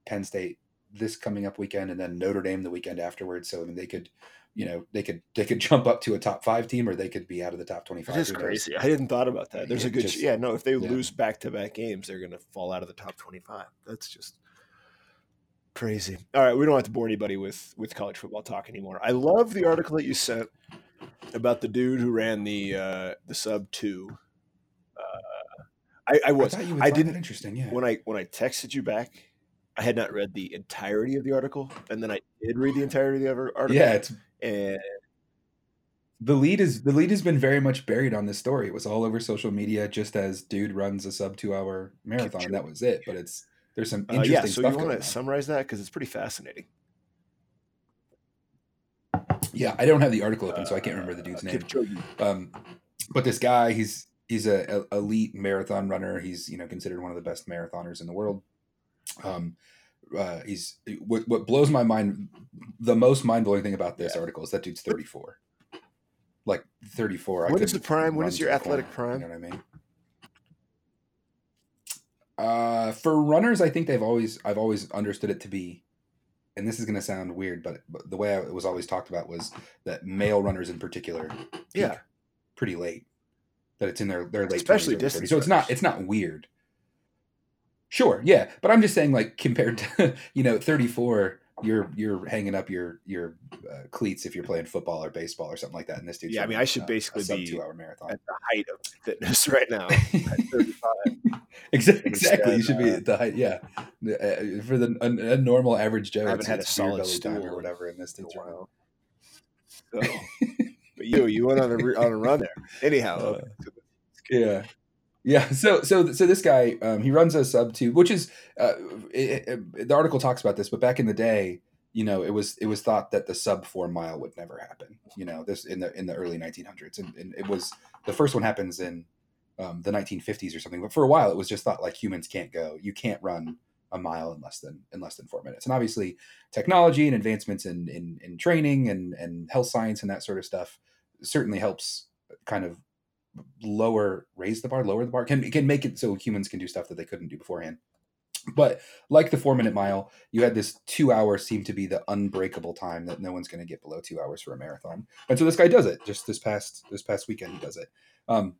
Penn 0.06 0.24
State 0.24 0.58
this 0.90 1.16
coming 1.16 1.44
up 1.44 1.58
weekend, 1.58 1.90
and 1.90 2.00
then 2.00 2.16
Notre 2.16 2.40
Dame 2.42 2.62
the 2.62 2.70
weekend 2.70 2.98
afterwards. 2.98 3.50
So 3.50 3.60
I 3.60 3.66
mean, 3.66 3.76
they 3.76 3.86
could, 3.86 4.08
you 4.54 4.66
know, 4.66 4.84
they 4.92 5.02
could 5.02 5.22
they 5.34 5.44
could 5.44 5.58
jump 5.60 5.86
up 5.86 6.00
to 6.02 6.14
a 6.14 6.18
top 6.18 6.42
five 6.44 6.66
team, 6.66 6.88
or 6.88 6.94
they 6.94 7.08
could 7.08 7.28
be 7.28 7.42
out 7.44 7.52
of 7.52 7.58
the 7.58 7.64
top 7.64 7.84
twenty 7.84 8.02
It 8.02 8.06
five. 8.06 8.16
is 8.16 8.32
crazy. 8.32 8.76
I 8.76 8.82
hadn't 8.82 9.08
thought 9.08 9.28
about 9.28 9.50
that. 9.52 9.68
There's 9.68 9.84
a 9.84 9.90
good, 9.90 10.02
just- 10.02 10.20
yeah. 10.20 10.36
No, 10.36 10.54
if 10.54 10.64
they 10.64 10.72
yeah. 10.72 10.90
lose 10.90 11.10
back 11.10 11.40
to 11.40 11.50
back 11.50 11.74
games, 11.74 12.08
they're 12.08 12.20
gonna 12.20 12.38
fall 12.52 12.72
out 12.72 12.82
of 12.82 12.88
the 12.88 12.94
top 12.94 13.16
25. 13.16 13.66
That's 13.86 14.08
just 14.08 14.38
crazy. 15.74 16.18
All 16.34 16.42
right, 16.42 16.54
we 16.54 16.66
don't 16.66 16.74
have 16.74 16.84
to 16.84 16.90
bore 16.90 17.06
anybody 17.06 17.36
with 17.36 17.72
with 17.76 17.94
college 17.94 18.16
football 18.16 18.42
talk 18.42 18.68
anymore. 18.68 19.00
I 19.02 19.12
love 19.12 19.54
the 19.54 19.64
article 19.64 19.96
that 19.96 20.04
you 20.04 20.14
sent 20.14 20.48
about 21.34 21.60
the 21.60 21.68
dude 21.68 22.00
who 22.00 22.10
ran 22.10 22.42
the 22.44 22.74
uh, 22.74 23.14
the 23.26 23.34
sub 23.34 23.70
two. 23.70 24.18
Uh, 24.96 25.62
I, 26.08 26.20
I 26.28 26.32
was. 26.32 26.54
I, 26.54 26.66
I 26.80 26.90
didn't 26.90 27.14
interesting. 27.16 27.54
Yeah. 27.56 27.70
when 27.70 27.84
I 27.84 27.98
when 28.04 28.16
I 28.16 28.24
texted 28.24 28.74
you 28.74 28.82
back. 28.82 29.27
I 29.78 29.82
had 29.82 29.94
not 29.94 30.12
read 30.12 30.34
the 30.34 30.52
entirety 30.52 31.14
of 31.14 31.24
the 31.24 31.32
article, 31.32 31.70
and 31.88 32.02
then 32.02 32.10
I 32.10 32.20
did 32.42 32.58
read 32.58 32.74
the 32.74 32.82
entirety 32.82 33.18
of 33.18 33.22
the 33.22 33.30
other 33.30 33.52
article. 33.56 33.76
yeah, 33.76 33.92
it's 33.92 34.12
and 34.42 34.78
the 36.20 36.34
lead 36.34 36.60
is 36.60 36.82
the 36.82 36.92
lead 36.92 37.10
has 37.10 37.22
been 37.22 37.38
very 37.38 37.60
much 37.60 37.86
buried 37.86 38.12
on 38.12 38.26
this 38.26 38.38
story. 38.38 38.66
It 38.66 38.74
was 38.74 38.86
all 38.86 39.04
over 39.04 39.20
social 39.20 39.52
media, 39.52 39.86
just 39.86 40.16
as 40.16 40.42
dude 40.42 40.72
runs 40.72 41.06
a 41.06 41.12
sub 41.12 41.36
two 41.36 41.54
hour 41.54 41.92
marathon, 42.04 42.42
and 42.42 42.54
that 42.54 42.64
was 42.64 42.82
it. 42.82 43.02
But 43.06 43.14
it's 43.14 43.46
there's 43.76 43.90
some 43.90 44.04
uh, 44.10 44.14
interesting 44.14 44.64
yeah, 44.64 44.70
so 44.70 44.80
you 44.80 44.86
want 44.86 45.00
to 45.00 45.06
summarize 45.06 45.46
that 45.46 45.58
because 45.58 45.78
it's 45.78 45.90
pretty 45.90 46.06
fascinating. 46.06 46.64
Yeah, 49.52 49.76
I 49.78 49.86
don't 49.86 50.00
have 50.00 50.10
the 50.10 50.22
article 50.22 50.48
open, 50.48 50.66
so 50.66 50.74
I 50.74 50.80
can't 50.80 50.96
remember 50.96 51.14
the 51.14 51.22
dude's 51.22 51.44
Uh, 51.44 51.82
name. 51.82 52.02
Um, 52.18 52.52
but 53.10 53.22
this 53.22 53.38
guy, 53.38 53.72
he's 53.72 54.06
he's 54.28 54.48
a, 54.48 54.84
a 54.90 54.96
elite 54.96 55.36
marathon 55.36 55.88
runner. 55.88 56.18
He's 56.18 56.48
you 56.48 56.58
know 56.58 56.66
considered 56.66 57.00
one 57.00 57.12
of 57.12 57.16
the 57.16 57.22
best 57.22 57.48
marathoners 57.48 58.00
in 58.00 58.08
the 58.08 58.12
world. 58.12 58.42
Um, 59.24 59.56
uh, 60.16 60.40
he's 60.46 60.76
what 61.00 61.26
what 61.28 61.46
blows 61.46 61.70
my 61.70 61.82
mind. 61.82 62.28
The 62.80 62.96
most 62.96 63.24
mind 63.24 63.44
blowing 63.44 63.62
thing 63.62 63.74
about 63.74 63.98
this 63.98 64.14
Yeah. 64.14 64.20
article 64.20 64.42
is 64.44 64.50
that 64.50 64.62
dude's 64.62 64.80
thirty 64.80 65.04
four. 65.04 65.38
Like 66.46 66.64
thirty 66.84 67.16
four. 67.16 67.46
When 67.50 67.62
is 67.62 67.72
the 67.72 67.80
prime? 67.80 68.14
When 68.14 68.26
is 68.26 68.40
your 68.40 68.50
athletic 68.50 68.90
prime? 68.90 69.20
You 69.20 69.28
know 69.28 69.34
what 69.34 69.46
I 69.46 69.50
mean? 69.50 69.62
Uh, 72.38 72.92
for 72.92 73.20
runners, 73.20 73.60
I 73.60 73.68
think 73.68 73.86
they've 73.86 74.02
always 74.02 74.38
I've 74.44 74.58
always 74.58 74.90
understood 74.92 75.30
it 75.30 75.40
to 75.40 75.48
be, 75.48 75.82
and 76.56 76.66
this 76.66 76.78
is 76.78 76.84
going 76.84 76.94
to 76.94 77.02
sound 77.02 77.34
weird, 77.34 77.62
but, 77.64 77.78
but 77.88 78.08
the 78.08 78.16
way 78.16 78.34
I, 78.34 78.38
it 78.42 78.54
was 78.54 78.64
always 78.64 78.86
talked 78.86 79.08
about 79.08 79.28
was 79.28 79.50
that 79.84 80.06
male 80.06 80.40
runners 80.40 80.70
in 80.70 80.78
particular, 80.78 81.28
Yeah. 81.74 81.98
pretty 82.56 82.76
late. 82.76 83.06
That 83.80 83.88
it's 83.88 84.00
in 84.00 84.08
their 84.08 84.24
their 84.26 84.44
late, 84.46 84.54
Especially 84.56 84.94
20s, 84.94 84.96
early 84.96 85.00
distance 85.04 85.24
30s. 85.26 85.30
So 85.30 85.38
it's 85.38 85.46
not 85.48 85.70
it's 85.70 85.82
not 85.82 86.04
weird. 86.04 86.46
Sure, 87.88 88.20
yeah, 88.24 88.50
but 88.60 88.70
I'm 88.70 88.82
just 88.82 88.94
saying, 88.94 89.12
like 89.12 89.36
compared 89.36 89.78
to 89.78 90.14
you 90.34 90.42
know 90.42 90.58
34, 90.58 91.40
you're 91.62 91.90
you're 91.96 92.26
hanging 92.26 92.54
up 92.54 92.70
your 92.70 93.00
your 93.06 93.34
uh, 93.70 93.84
cleats 93.90 94.26
if 94.26 94.34
you're 94.34 94.44
playing 94.44 94.66
football 94.66 95.02
or 95.02 95.10
baseball 95.10 95.48
or 95.48 95.56
something 95.56 95.76
like 95.76 95.86
that. 95.86 95.98
And 95.98 96.08
this 96.08 96.18
dude's 96.18 96.34
Yeah, 96.34 96.42
I 96.42 96.46
mean, 96.46 96.58
I 96.58 96.64
should 96.64 96.82
uh, 96.82 96.86
basically 96.86 97.24
be 97.24 97.46
two 97.46 97.62
hour 97.62 97.72
marathon. 97.74 98.10
At 98.10 98.20
the 98.26 98.34
height 98.52 98.66
of 98.72 98.80
fitness 99.02 99.48
right 99.56 99.70
now, 99.70 99.88
Exactly, 101.72 102.10
exactly. 102.10 102.56
You 102.56 102.62
should 102.62 102.78
be 102.78 102.90
uh, 102.90 102.96
at 102.96 103.04
the 103.04 103.16
height. 103.16 103.34
Yeah, 103.34 103.58
Uh, 103.76 104.62
for 104.62 104.78
the 104.78 104.96
a, 105.00 105.32
a 105.32 105.36
normal 105.36 105.76
average 105.76 106.10
Joe, 106.12 106.26
I 106.26 106.30
haven't 106.30 106.46
had 106.46 106.60
a 106.60 106.64
solid 106.64 107.04
time 107.20 107.44
or 107.44 107.54
whatever 107.54 107.88
in 107.88 107.98
this 107.98 108.12
dude's 108.12 108.34
while. 108.34 108.68
So, 109.92 110.00
but 110.96 111.06
you, 111.06 111.26
you 111.26 111.46
went 111.46 111.60
on 111.60 111.70
a 111.72 111.74
on 111.74 112.12
a 112.12 112.16
run 112.16 112.40
there. 112.40 112.54
Anyhow, 112.82 113.16
Uh, 113.18 113.40
Yeah, 114.30 114.64
yeah. 115.24 115.48
So 115.50 115.82
so 115.82 116.12
so 116.12 116.26
this 116.26 116.42
guy, 116.42 116.76
um, 116.82 117.02
he 117.02 117.10
runs 117.10 117.34
a 117.34 117.44
sub 117.44 117.72
two, 117.72 117.92
which 117.92 118.10
is 118.10 118.30
uh, 118.58 118.74
it, 119.12 119.44
it- 119.48 119.88
the 119.88 119.94
article 119.94 120.18
talks 120.20 120.40
about 120.40 120.56
this, 120.56 120.68
but 120.68 120.80
back 120.80 121.00
in 121.00 121.06
the 121.06 121.14
day, 121.14 121.60
you 121.92 122.04
know, 122.04 122.22
it 122.22 122.30
was 122.30 122.56
it 122.58 122.66
was 122.66 122.82
thought 122.82 123.10
that 123.10 123.26
the 123.26 123.34
sub 123.34 123.64
four 123.66 123.88
mile 123.88 124.18
would 124.20 124.36
never 124.36 124.58
happen. 124.58 124.98
You 125.16 125.24
know, 125.24 125.44
this 125.44 125.64
in 125.64 125.80
the 125.80 125.92
in 125.98 126.06
the 126.06 126.14
early 126.14 126.38
1900s, 126.38 126.98
and, 126.98 127.14
and 127.16 127.34
it 127.36 127.46
was 127.48 127.72
the 128.06 128.12
first 128.12 128.34
one 128.34 128.42
happens 128.42 128.80
in 128.80 129.04
um, 129.58 129.82
the 129.82 129.90
1950s 129.90 130.54
or 130.54 130.60
something. 130.60 130.80
But 130.80 130.92
for 130.92 131.02
a 131.02 131.08
while, 131.08 131.30
it 131.30 131.36
was 131.36 131.48
just 131.48 131.64
thought 131.64 131.82
like 131.82 132.00
humans 132.00 132.28
can't 132.28 132.52
go. 132.52 132.78
You 132.80 132.92
can't 132.92 133.22
run 133.22 133.56
a 133.90 133.98
mile 133.98 134.32
in 134.32 134.40
less 134.40 134.60
than 134.60 134.80
in 134.92 135.00
less 135.00 135.16
than 135.16 135.26
four 135.26 135.42
minutes. 135.42 135.66
And 135.66 135.72
obviously, 135.72 136.16
technology 136.52 137.06
and 137.06 137.16
advancements 137.16 137.66
in 137.66 137.88
in, 137.88 138.18
in 138.22 138.38
training 138.38 138.88
and 138.90 139.14
and 139.14 139.50
health 139.50 139.68
science 139.68 140.02
and 140.02 140.10
that 140.10 140.22
sort 140.22 140.38
of 140.38 140.44
stuff 140.44 140.78
certainly 141.22 141.58
helps 141.58 142.06
kind 142.44 142.64
of 142.64 142.78
lower 143.62 144.26
raise 144.36 144.62
the 144.62 144.68
bar 144.68 144.84
lower 144.84 145.04
the 145.04 145.10
bar 145.10 145.24
can 145.24 145.50
can 145.50 145.66
make 145.66 145.84
it 145.84 145.98
so 145.98 146.14
humans 146.14 146.48
can 146.48 146.58
do 146.58 146.68
stuff 146.68 146.88
that 146.88 146.96
they 146.96 147.04
couldn't 147.04 147.28
do 147.28 147.38
beforehand. 147.38 147.78
But 148.54 148.80
like 149.10 149.30
the 149.30 149.36
four 149.36 149.54
minute 149.54 149.74
mile 149.74 150.10
you 150.32 150.42
had 150.42 150.54
this 150.54 150.78
two 150.86 151.12
hours 151.12 151.46
seem 151.46 151.64
to 151.64 151.72
be 151.72 151.86
the 151.86 152.02
unbreakable 152.08 152.74
time 152.74 153.06
that 153.06 153.20
no 153.20 153.32
one's 153.32 153.48
going 153.48 153.60
to 153.60 153.66
get 153.66 153.82
below 153.82 154.00
two 154.00 154.20
hours 154.20 154.42
for 154.42 154.54
a 154.54 154.58
marathon. 154.58 155.06
And 155.28 155.38
so 155.38 155.44
this 155.44 155.56
guy 155.56 155.68
does 155.68 155.86
it. 155.86 156.04
Just 156.04 156.26
this 156.26 156.38
past 156.38 156.84
this 156.90 157.02
past 157.02 157.28
weekend 157.28 157.54
he 157.54 157.58
does 157.58 157.76
it. 157.76 157.88
Um, 158.28 158.56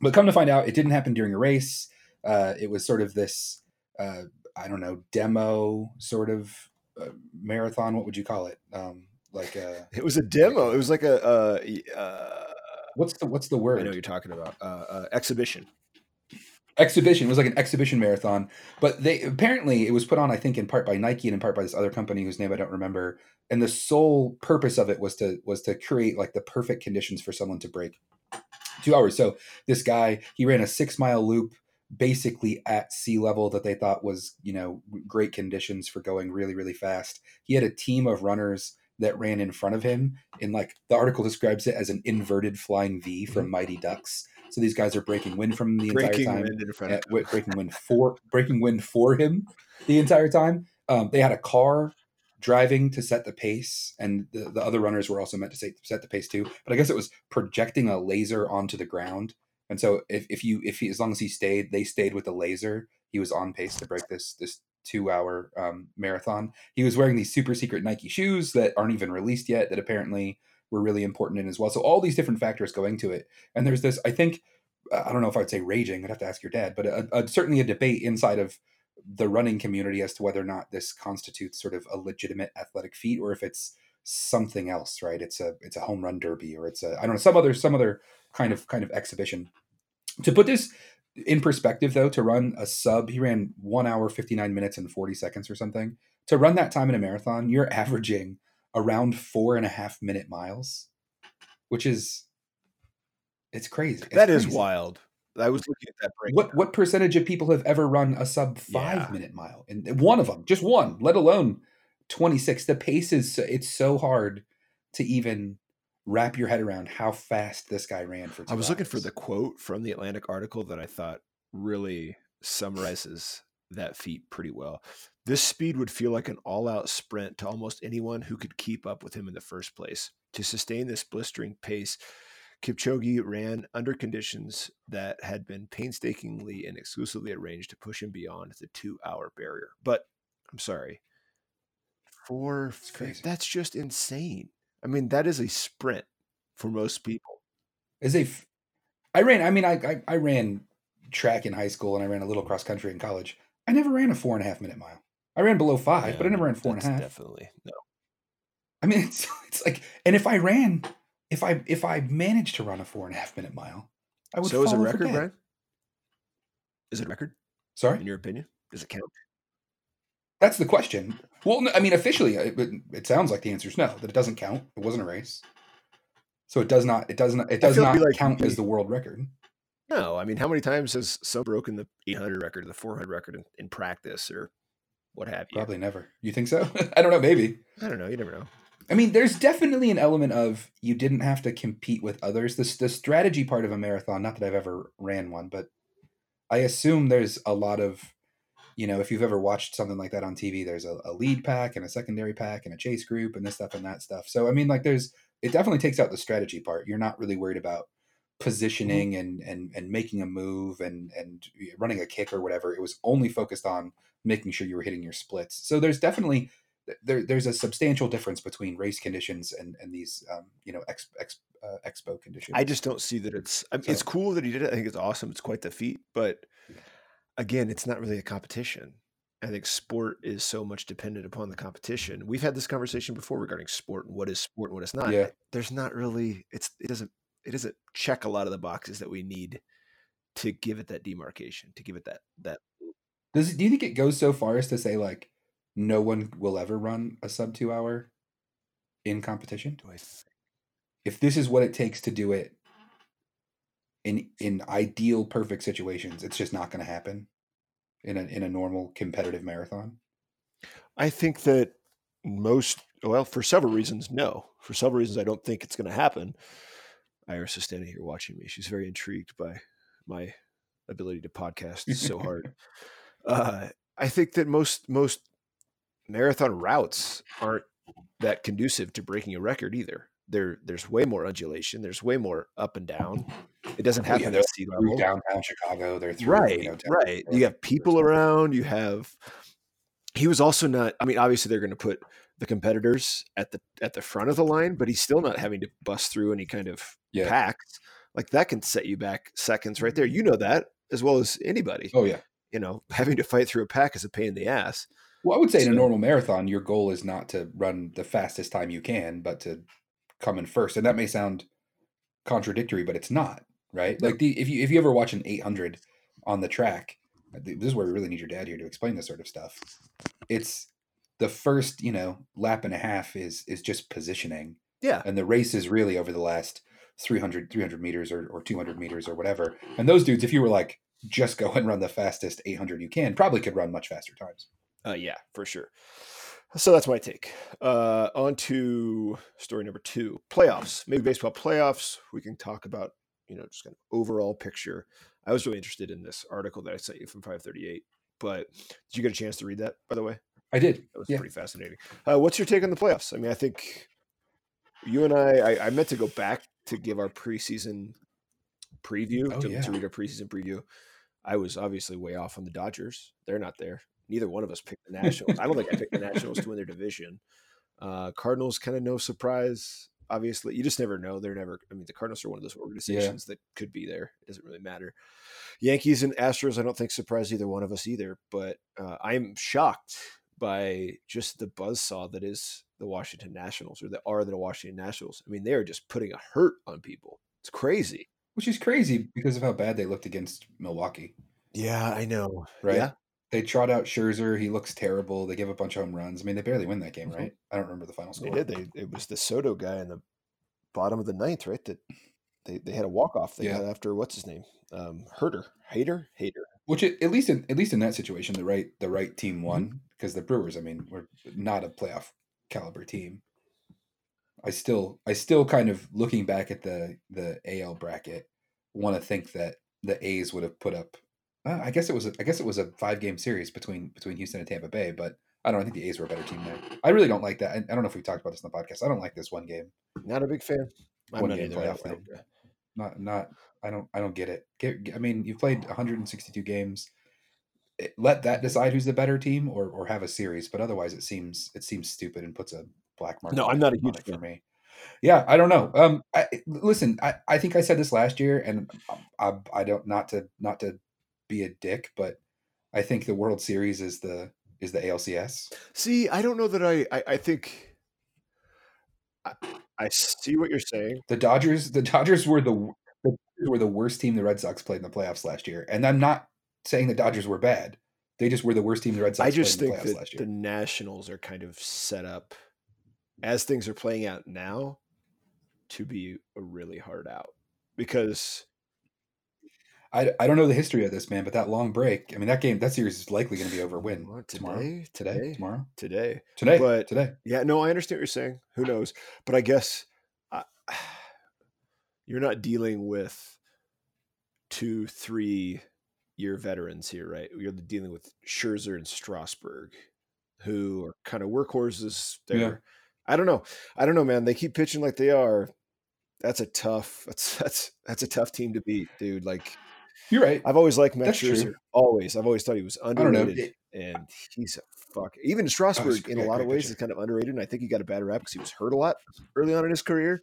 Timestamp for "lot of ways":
516.24-516.68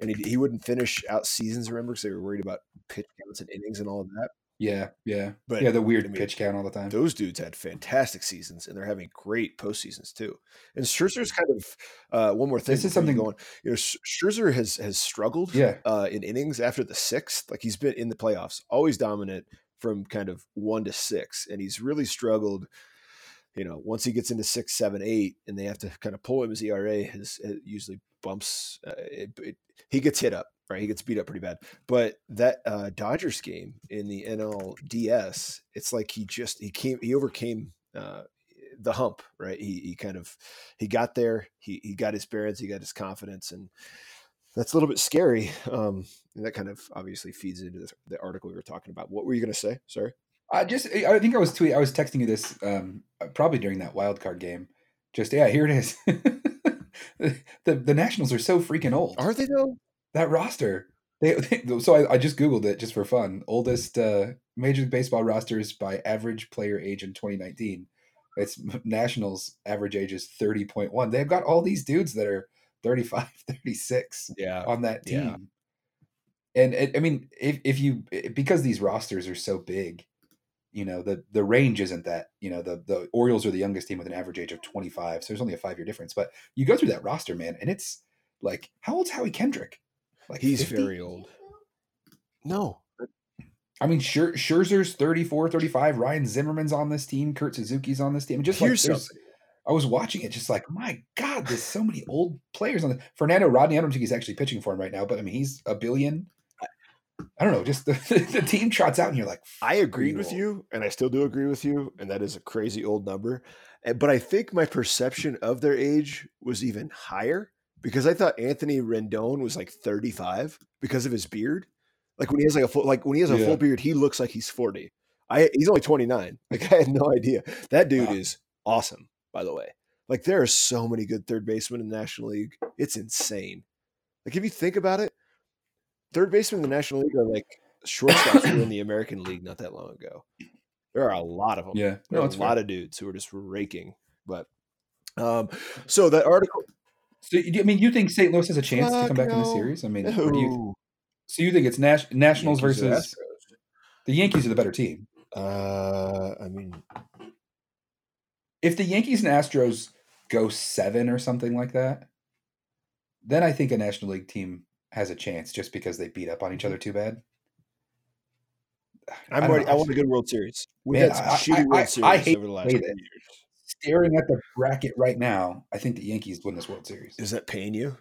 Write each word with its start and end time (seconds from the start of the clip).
And 0.00 0.08
he, 0.08 0.22
he 0.22 0.36
wouldn't 0.36 0.64
finish 0.64 1.04
out 1.08 1.26
seasons, 1.26 1.70
remember, 1.70 1.92
because 1.92 2.02
they 2.02 2.10
were 2.10 2.22
worried 2.22 2.42
about 2.42 2.60
pitch 2.88 3.06
counts 3.24 3.40
and 3.40 3.50
innings 3.50 3.80
and 3.80 3.88
all 3.88 4.00
of 4.00 4.08
that. 4.08 4.30
Yeah, 4.60 4.88
yeah, 5.06 5.32
But, 5.48 5.62
yeah. 5.62 5.70
The 5.70 5.80
weird 5.80 6.04
I 6.04 6.08
mean, 6.08 6.16
pitch 6.16 6.36
count 6.36 6.54
all 6.54 6.62
the 6.62 6.70
time. 6.70 6.90
Those 6.90 7.14
dudes 7.14 7.38
had 7.38 7.56
fantastic 7.56 8.22
seasons, 8.22 8.66
and 8.68 8.76
they're 8.76 8.84
having 8.84 9.08
great 9.14 9.56
postseasons 9.56 10.12
too. 10.12 10.38
And 10.76 10.84
Scherzer's 10.84 11.32
kind 11.32 11.48
of 11.50 11.76
uh, 12.12 12.34
one 12.34 12.50
more 12.50 12.60
thing. 12.60 12.74
This 12.74 12.84
is 12.84 12.92
something- 12.92 13.16
going. 13.16 13.36
You 13.64 13.70
know, 13.70 13.76
Sch- 13.76 13.96
Scherzer 14.06 14.52
has 14.52 14.76
has 14.76 14.98
struggled 14.98 15.54
Yeah, 15.54 15.78
uh, 15.86 16.08
in 16.12 16.22
innings 16.22 16.60
after 16.60 16.84
the 16.84 16.94
sixth. 16.94 17.50
Like 17.50 17.62
he's 17.62 17.78
been 17.78 17.94
in 17.94 18.10
the 18.10 18.14
playoffs, 18.16 18.60
always 18.68 18.98
dominant 18.98 19.46
from 19.78 20.04
kind 20.04 20.28
of 20.28 20.44
one 20.52 20.84
to 20.84 20.92
six, 20.92 21.46
and 21.50 21.58
he's 21.58 21.80
really 21.80 22.04
struggled. 22.04 22.66
You 23.56 23.64
know, 23.64 23.80
once 23.82 24.04
he 24.04 24.12
gets 24.12 24.30
into 24.30 24.44
six, 24.44 24.74
seven, 24.76 25.00
eight, 25.02 25.36
and 25.48 25.58
they 25.58 25.64
have 25.64 25.78
to 25.78 25.90
kind 26.00 26.14
of 26.14 26.22
pull 26.22 26.42
him, 26.44 26.50
his 26.50 26.62
ERA 26.62 27.02
has 27.04 27.40
it 27.42 27.62
usually 27.64 27.98
bumps. 28.22 28.78
Uh, 28.86 28.92
it, 28.96 29.30
it, 29.42 29.56
he 29.90 30.00
gets 30.00 30.20
hit 30.20 30.34
up, 30.34 30.46
right? 30.68 30.80
He 30.80 30.86
gets 30.86 31.02
beat 31.02 31.18
up 31.18 31.26
pretty 31.26 31.40
bad. 31.40 31.58
But 31.86 32.16
that 32.30 32.58
uh, 32.66 32.90
Dodgers 32.94 33.40
game 33.40 33.74
in 33.88 34.08
the 34.08 34.24
NLDS, 34.28 35.60
it's 35.74 35.92
like 35.92 36.10
he 36.10 36.24
just 36.24 36.58
he 36.60 36.70
came 36.70 36.98
he 37.02 37.14
overcame 37.14 37.72
uh, 37.96 38.22
the 38.80 38.92
hump, 38.92 39.22
right? 39.38 39.58
He 39.58 39.80
he 39.80 39.94
kind 39.94 40.16
of 40.16 40.36
he 40.78 40.88
got 40.88 41.14
there. 41.14 41.46
He 41.58 41.80
he 41.82 41.94
got 41.94 42.14
his 42.14 42.26
bearings. 42.26 42.58
He 42.58 42.68
got 42.68 42.80
his 42.80 42.92
confidence, 42.92 43.52
and 43.52 43.68
that's 44.56 44.72
a 44.72 44.76
little 44.76 44.88
bit 44.88 44.98
scary. 44.98 45.50
Um, 45.70 46.04
and 46.34 46.44
that 46.44 46.52
kind 46.52 46.68
of 46.68 46.80
obviously 46.92 47.32
feeds 47.32 47.60
into 47.60 47.80
the, 47.80 47.92
the 48.08 48.20
article 48.20 48.50
we 48.50 48.56
were 48.56 48.62
talking 48.62 48.90
about. 48.90 49.10
What 49.10 49.24
were 49.24 49.34
you 49.34 49.40
going 49.40 49.52
to 49.52 49.58
say? 49.58 49.78
Sorry. 49.86 50.12
I 50.52 50.64
just 50.64 50.86
I 50.86 51.18
think 51.20 51.34
I 51.34 51.38
was 51.38 51.54
tweet 51.54 51.74
I 51.74 51.78
was 51.78 51.92
texting 51.92 52.20
you 52.20 52.26
this 52.26 52.58
um, 52.62 53.04
probably 53.34 53.58
during 53.58 53.78
that 53.78 53.94
wild 53.94 54.20
card 54.20 54.40
game. 54.40 54.68
Just 55.12 55.32
yeah, 55.32 55.48
here 55.48 55.64
it 55.64 55.70
is. 55.70 55.96
the 57.18 57.74
the 57.74 57.94
Nationals 57.94 58.32
are 58.32 58.38
so 58.38 58.60
freaking 58.60 58.94
old. 58.94 59.16
Are 59.18 59.34
they 59.34 59.46
though? 59.46 59.76
That 60.14 60.30
roster. 60.30 60.88
They, 61.20 61.34
they 61.34 61.78
so 61.80 61.94
I, 61.94 62.14
I, 62.14 62.18
just 62.18 62.38
googled 62.38 62.64
it 62.64 62.78
just 62.78 62.94
for 62.94 63.04
fun. 63.04 63.42
Oldest 63.46 63.98
uh, 63.98 64.28
Major 64.56 64.82
League 64.82 64.90
Baseball 64.90 65.22
rosters 65.22 65.72
by 65.72 66.00
average 66.04 66.50
player 66.50 66.80
age 66.80 67.02
in 67.02 67.12
2019. 67.12 67.86
It's 68.36 68.58
Nationals 68.84 69.56
average 69.66 69.96
age 69.96 70.12
is 70.12 70.28
30.1. 70.40 71.10
They've 71.10 71.28
got 71.28 71.42
all 71.42 71.62
these 71.62 71.84
dudes 71.84 72.14
that 72.14 72.26
are 72.26 72.48
35, 72.82 73.28
36 73.48 74.30
yeah. 74.38 74.64
on 74.66 74.82
that 74.82 75.04
team. 75.04 75.20
Yeah. 75.26 76.62
And 76.62 76.74
it, 76.74 76.96
I 76.96 77.00
mean, 77.00 77.28
if, 77.38 77.60
if 77.64 77.78
you 77.78 78.04
because 78.34 78.62
these 78.62 78.80
rosters 78.80 79.28
are 79.28 79.36
so 79.36 79.58
big, 79.58 80.04
you 80.72 80.84
know 80.84 81.02
the 81.02 81.24
the 81.32 81.44
range 81.44 81.80
isn't 81.80 82.04
that 82.04 82.30
you 82.40 82.50
know 82.50 82.62
the 82.62 82.82
the 82.86 83.08
Orioles 83.12 83.44
are 83.46 83.50
the 83.50 83.58
youngest 83.58 83.88
team 83.88 83.98
with 83.98 84.06
an 84.06 84.12
average 84.12 84.38
age 84.38 84.52
of 84.52 84.62
25, 84.62 85.22
so 85.22 85.28
there's 85.28 85.40
only 85.40 85.54
a 85.54 85.58
five 85.58 85.78
year 85.78 85.84
difference. 85.84 86.14
But 86.14 86.30
you 86.54 86.64
go 86.64 86.76
through 86.76 86.88
that 86.88 87.02
roster, 87.02 87.34
man, 87.34 87.56
and 87.60 87.68
it's 87.68 88.02
like 88.42 88.70
how 88.80 88.94
old's 88.94 89.10
Howie 89.10 89.30
Kendrick? 89.30 89.80
Like 90.28 90.40
he's 90.40 90.60
50? 90.60 90.82
very 90.82 91.00
old. 91.00 91.28
No. 92.44 92.80
I 93.82 93.86
mean, 93.86 93.98
Scher- 93.98 94.34
Scherzer's 94.34 94.94
34, 94.94 95.48
35. 95.48 95.98
Ryan 95.98 96.26
Zimmerman's 96.26 96.72
on 96.72 96.90
this 96.90 97.06
team. 97.06 97.32
Kurt 97.32 97.54
Suzuki's 97.54 98.00
on 98.00 98.12
this 98.12 98.26
team. 98.26 98.42
Just 98.42 98.60
Here's 98.60 98.86
like. 98.86 99.00
I 99.66 99.72
was 99.72 99.86
watching 99.86 100.22
it, 100.22 100.32
just 100.32 100.50
like, 100.50 100.68
my 100.70 101.02
God, 101.14 101.46
there's 101.46 101.62
so 101.62 101.84
many 101.84 102.04
old 102.08 102.40
players 102.52 102.82
on 102.82 102.90
the 102.90 102.98
Fernando 103.14 103.46
Rodney. 103.46 103.78
I 103.78 103.80
don't 103.80 103.90
think 103.90 104.00
he's 104.00 104.12
actually 104.12 104.34
pitching 104.34 104.60
for 104.60 104.72
him 104.72 104.80
right 104.80 104.90
now, 104.90 105.04
but 105.04 105.18
I 105.18 105.22
mean, 105.22 105.34
he's 105.34 105.62
a 105.66 105.74
billion. 105.74 106.26
I 107.38 107.44
don't 107.44 107.52
know. 107.52 107.64
Just 107.64 107.86
the, 107.86 107.92
the 108.32 108.42
team 108.42 108.70
trots 108.70 108.98
out, 108.98 109.08
and 109.08 109.16
you're 109.16 109.26
like, 109.26 109.42
I 109.62 109.76
agreed 109.76 110.16
with 110.16 110.32
you, 110.32 110.66
and 110.72 110.84
I 110.84 110.88
still 110.88 111.08
do 111.08 111.24
agree 111.24 111.46
with 111.46 111.64
you, 111.64 111.92
and 111.98 112.10
that 112.10 112.22
is 112.22 112.36
a 112.36 112.40
crazy 112.40 112.84
old 112.84 113.06
number. 113.06 113.42
But 113.84 114.10
I 114.10 114.18
think 114.18 114.52
my 114.52 114.66
perception 114.66 115.38
of 115.40 115.60
their 115.60 115.76
age 115.76 116.28
was 116.40 116.64
even 116.64 116.90
higher 116.90 117.50
because 117.82 118.06
I 118.06 118.14
thought 118.14 118.38
Anthony 118.38 118.80
Rendon 118.80 119.40
was 119.40 119.56
like 119.56 119.70
35 119.70 120.58
because 120.80 121.06
of 121.06 121.12
his 121.12 121.26
beard. 121.26 121.66
Like 122.18 122.30
when 122.30 122.40
he 122.40 122.44
has 122.44 122.54
like 122.54 122.64
a 122.64 122.68
full, 122.68 122.84
like 122.84 123.06
when 123.06 123.14
he 123.14 123.22
has 123.22 123.30
a 123.30 123.38
yeah. 123.38 123.46
full 123.46 123.56
beard, 123.56 123.80
he 123.80 123.94
looks 123.94 124.20
like 124.20 124.30
he's 124.30 124.50
40. 124.50 124.92
I 125.30 125.48
he's 125.54 125.68
only 125.68 125.80
29. 125.80 126.38
Like 126.50 126.72
I 126.72 126.76
had 126.76 126.88
no 126.88 127.10
idea. 127.16 127.42
That 127.70 127.88
dude 127.88 128.08
wow. 128.08 128.14
is 128.14 128.38
awesome, 128.66 129.08
by 129.32 129.44
the 129.44 129.54
way. 129.54 129.68
Like 130.08 130.24
there 130.24 130.42
are 130.42 130.46
so 130.46 130.88
many 130.88 131.06
good 131.06 131.26
third 131.26 131.46
basemen 131.46 131.80
in 131.80 131.88
the 131.88 131.96
National 131.96 132.30
League. 132.30 132.56
It's 132.76 132.96
insane. 132.96 133.62
Like 134.26 134.36
if 134.36 134.44
you 134.44 134.50
think 134.50 134.76
about 134.76 135.00
it, 135.00 135.12
third 136.12 136.30
basemen 136.30 136.64
in 136.64 136.70
the 136.70 136.76
National 136.76 137.00
League 137.00 137.16
are 137.16 137.24
like 137.24 137.46
shortstops 137.86 138.46
who 138.46 138.56
were 138.56 138.62
in 138.62 138.68
the 138.68 138.80
American 138.80 139.22
League 139.24 139.42
not 139.42 139.58
that 139.58 139.74
long 139.74 139.90
ago. 139.90 140.24
There 140.94 141.04
are 141.04 141.12
a 141.12 141.20
lot 141.20 141.58
of 141.58 141.66
them. 141.66 141.76
Yeah, 141.76 141.96
there 142.10 142.18
no, 142.18 142.22
are 142.22 142.26
a 142.26 142.30
fair. 142.30 142.40
lot 142.40 142.58
of 142.58 142.66
dudes 142.66 142.98
who 142.98 143.08
are 143.08 143.12
just 143.12 143.28
raking. 143.32 143.94
But 144.26 144.46
um, 145.16 145.48
so 145.86 146.10
that 146.10 146.26
article 146.26 146.62
so, 147.22 147.38
I 147.38 147.62
mean, 147.62 147.78
you 147.78 147.90
think 147.90 148.10
St. 148.10 148.32
Louis 148.32 148.48
has 148.48 148.56
a 148.56 148.62
chance 148.62 148.92
to 148.92 149.06
come 149.06 149.16
back 149.16 149.28
no. 149.28 149.34
in 149.34 149.40
the 149.40 149.52
series? 149.52 149.84
I 149.84 149.88
mean, 149.88 150.04
no. 150.04 150.32
you, 150.32 150.74
so 151.26 151.42
you 151.42 151.52
think 151.52 151.66
it's 151.66 151.78
Nash, 151.78 152.10
Nationals 152.12 152.60
Yankees 152.62 152.80
versus 152.80 153.14
the 154.06 154.14
Yankees 154.14 154.46
are 154.46 154.48
the 154.48 154.54
better 154.54 154.72
team? 154.72 155.06
Uh, 155.36 156.34
I 156.40 156.48
mean, 156.48 156.82
if 158.62 158.76
the 158.76 158.84
Yankees 158.84 159.22
and 159.22 159.32
Astros 159.32 159.90
go 160.30 160.48
seven 160.48 161.08
or 161.08 161.18
something 161.18 161.56
like 161.56 161.72
that, 161.72 162.08
then 163.24 163.42
I 163.42 163.52
think 163.52 163.70
a 163.70 163.78
National 163.78 164.12
League 164.12 164.28
team 164.28 164.64
has 164.90 165.10
a 165.10 165.14
chance 165.14 165.52
just 165.52 165.72
because 165.72 165.98
they 165.98 166.08
beat 166.08 166.28
up 166.28 166.42
on 166.42 166.52
each 166.52 166.60
mm-hmm. 166.60 166.68
other 166.68 166.78
too 166.78 166.92
bad. 166.92 167.22
I'm 169.30 169.44
I 169.44 169.48
ready. 169.48 169.66
I 169.66 169.74
want 169.74 169.90
a 169.90 169.94
good 169.94 170.08
World 170.08 170.28
Series. 170.28 170.68
We've 170.84 171.00
Man, 171.00 171.10
had 171.10 171.16
some 171.16 171.26
I, 171.26 171.36
shitty 171.36 171.64
I, 171.64 171.66
World 171.66 171.88
Series 171.88 172.36
over 172.36 172.46
the 172.46 172.52
last 172.52 172.70
years 172.72 172.82
staring 173.70 174.16
at 174.16 174.26
the 174.26 174.40
bracket 174.56 174.92
right 174.96 175.18
now, 175.18 175.64
I 175.72 175.78
think 175.78 175.96
the 175.96 176.04
Yankees 176.04 176.40
win 176.44 176.54
this 176.54 176.68
World 176.68 176.86
Series. 176.86 177.14
Is 177.18 177.30
that 177.30 177.46
paying 177.46 177.74
you? 177.74 177.96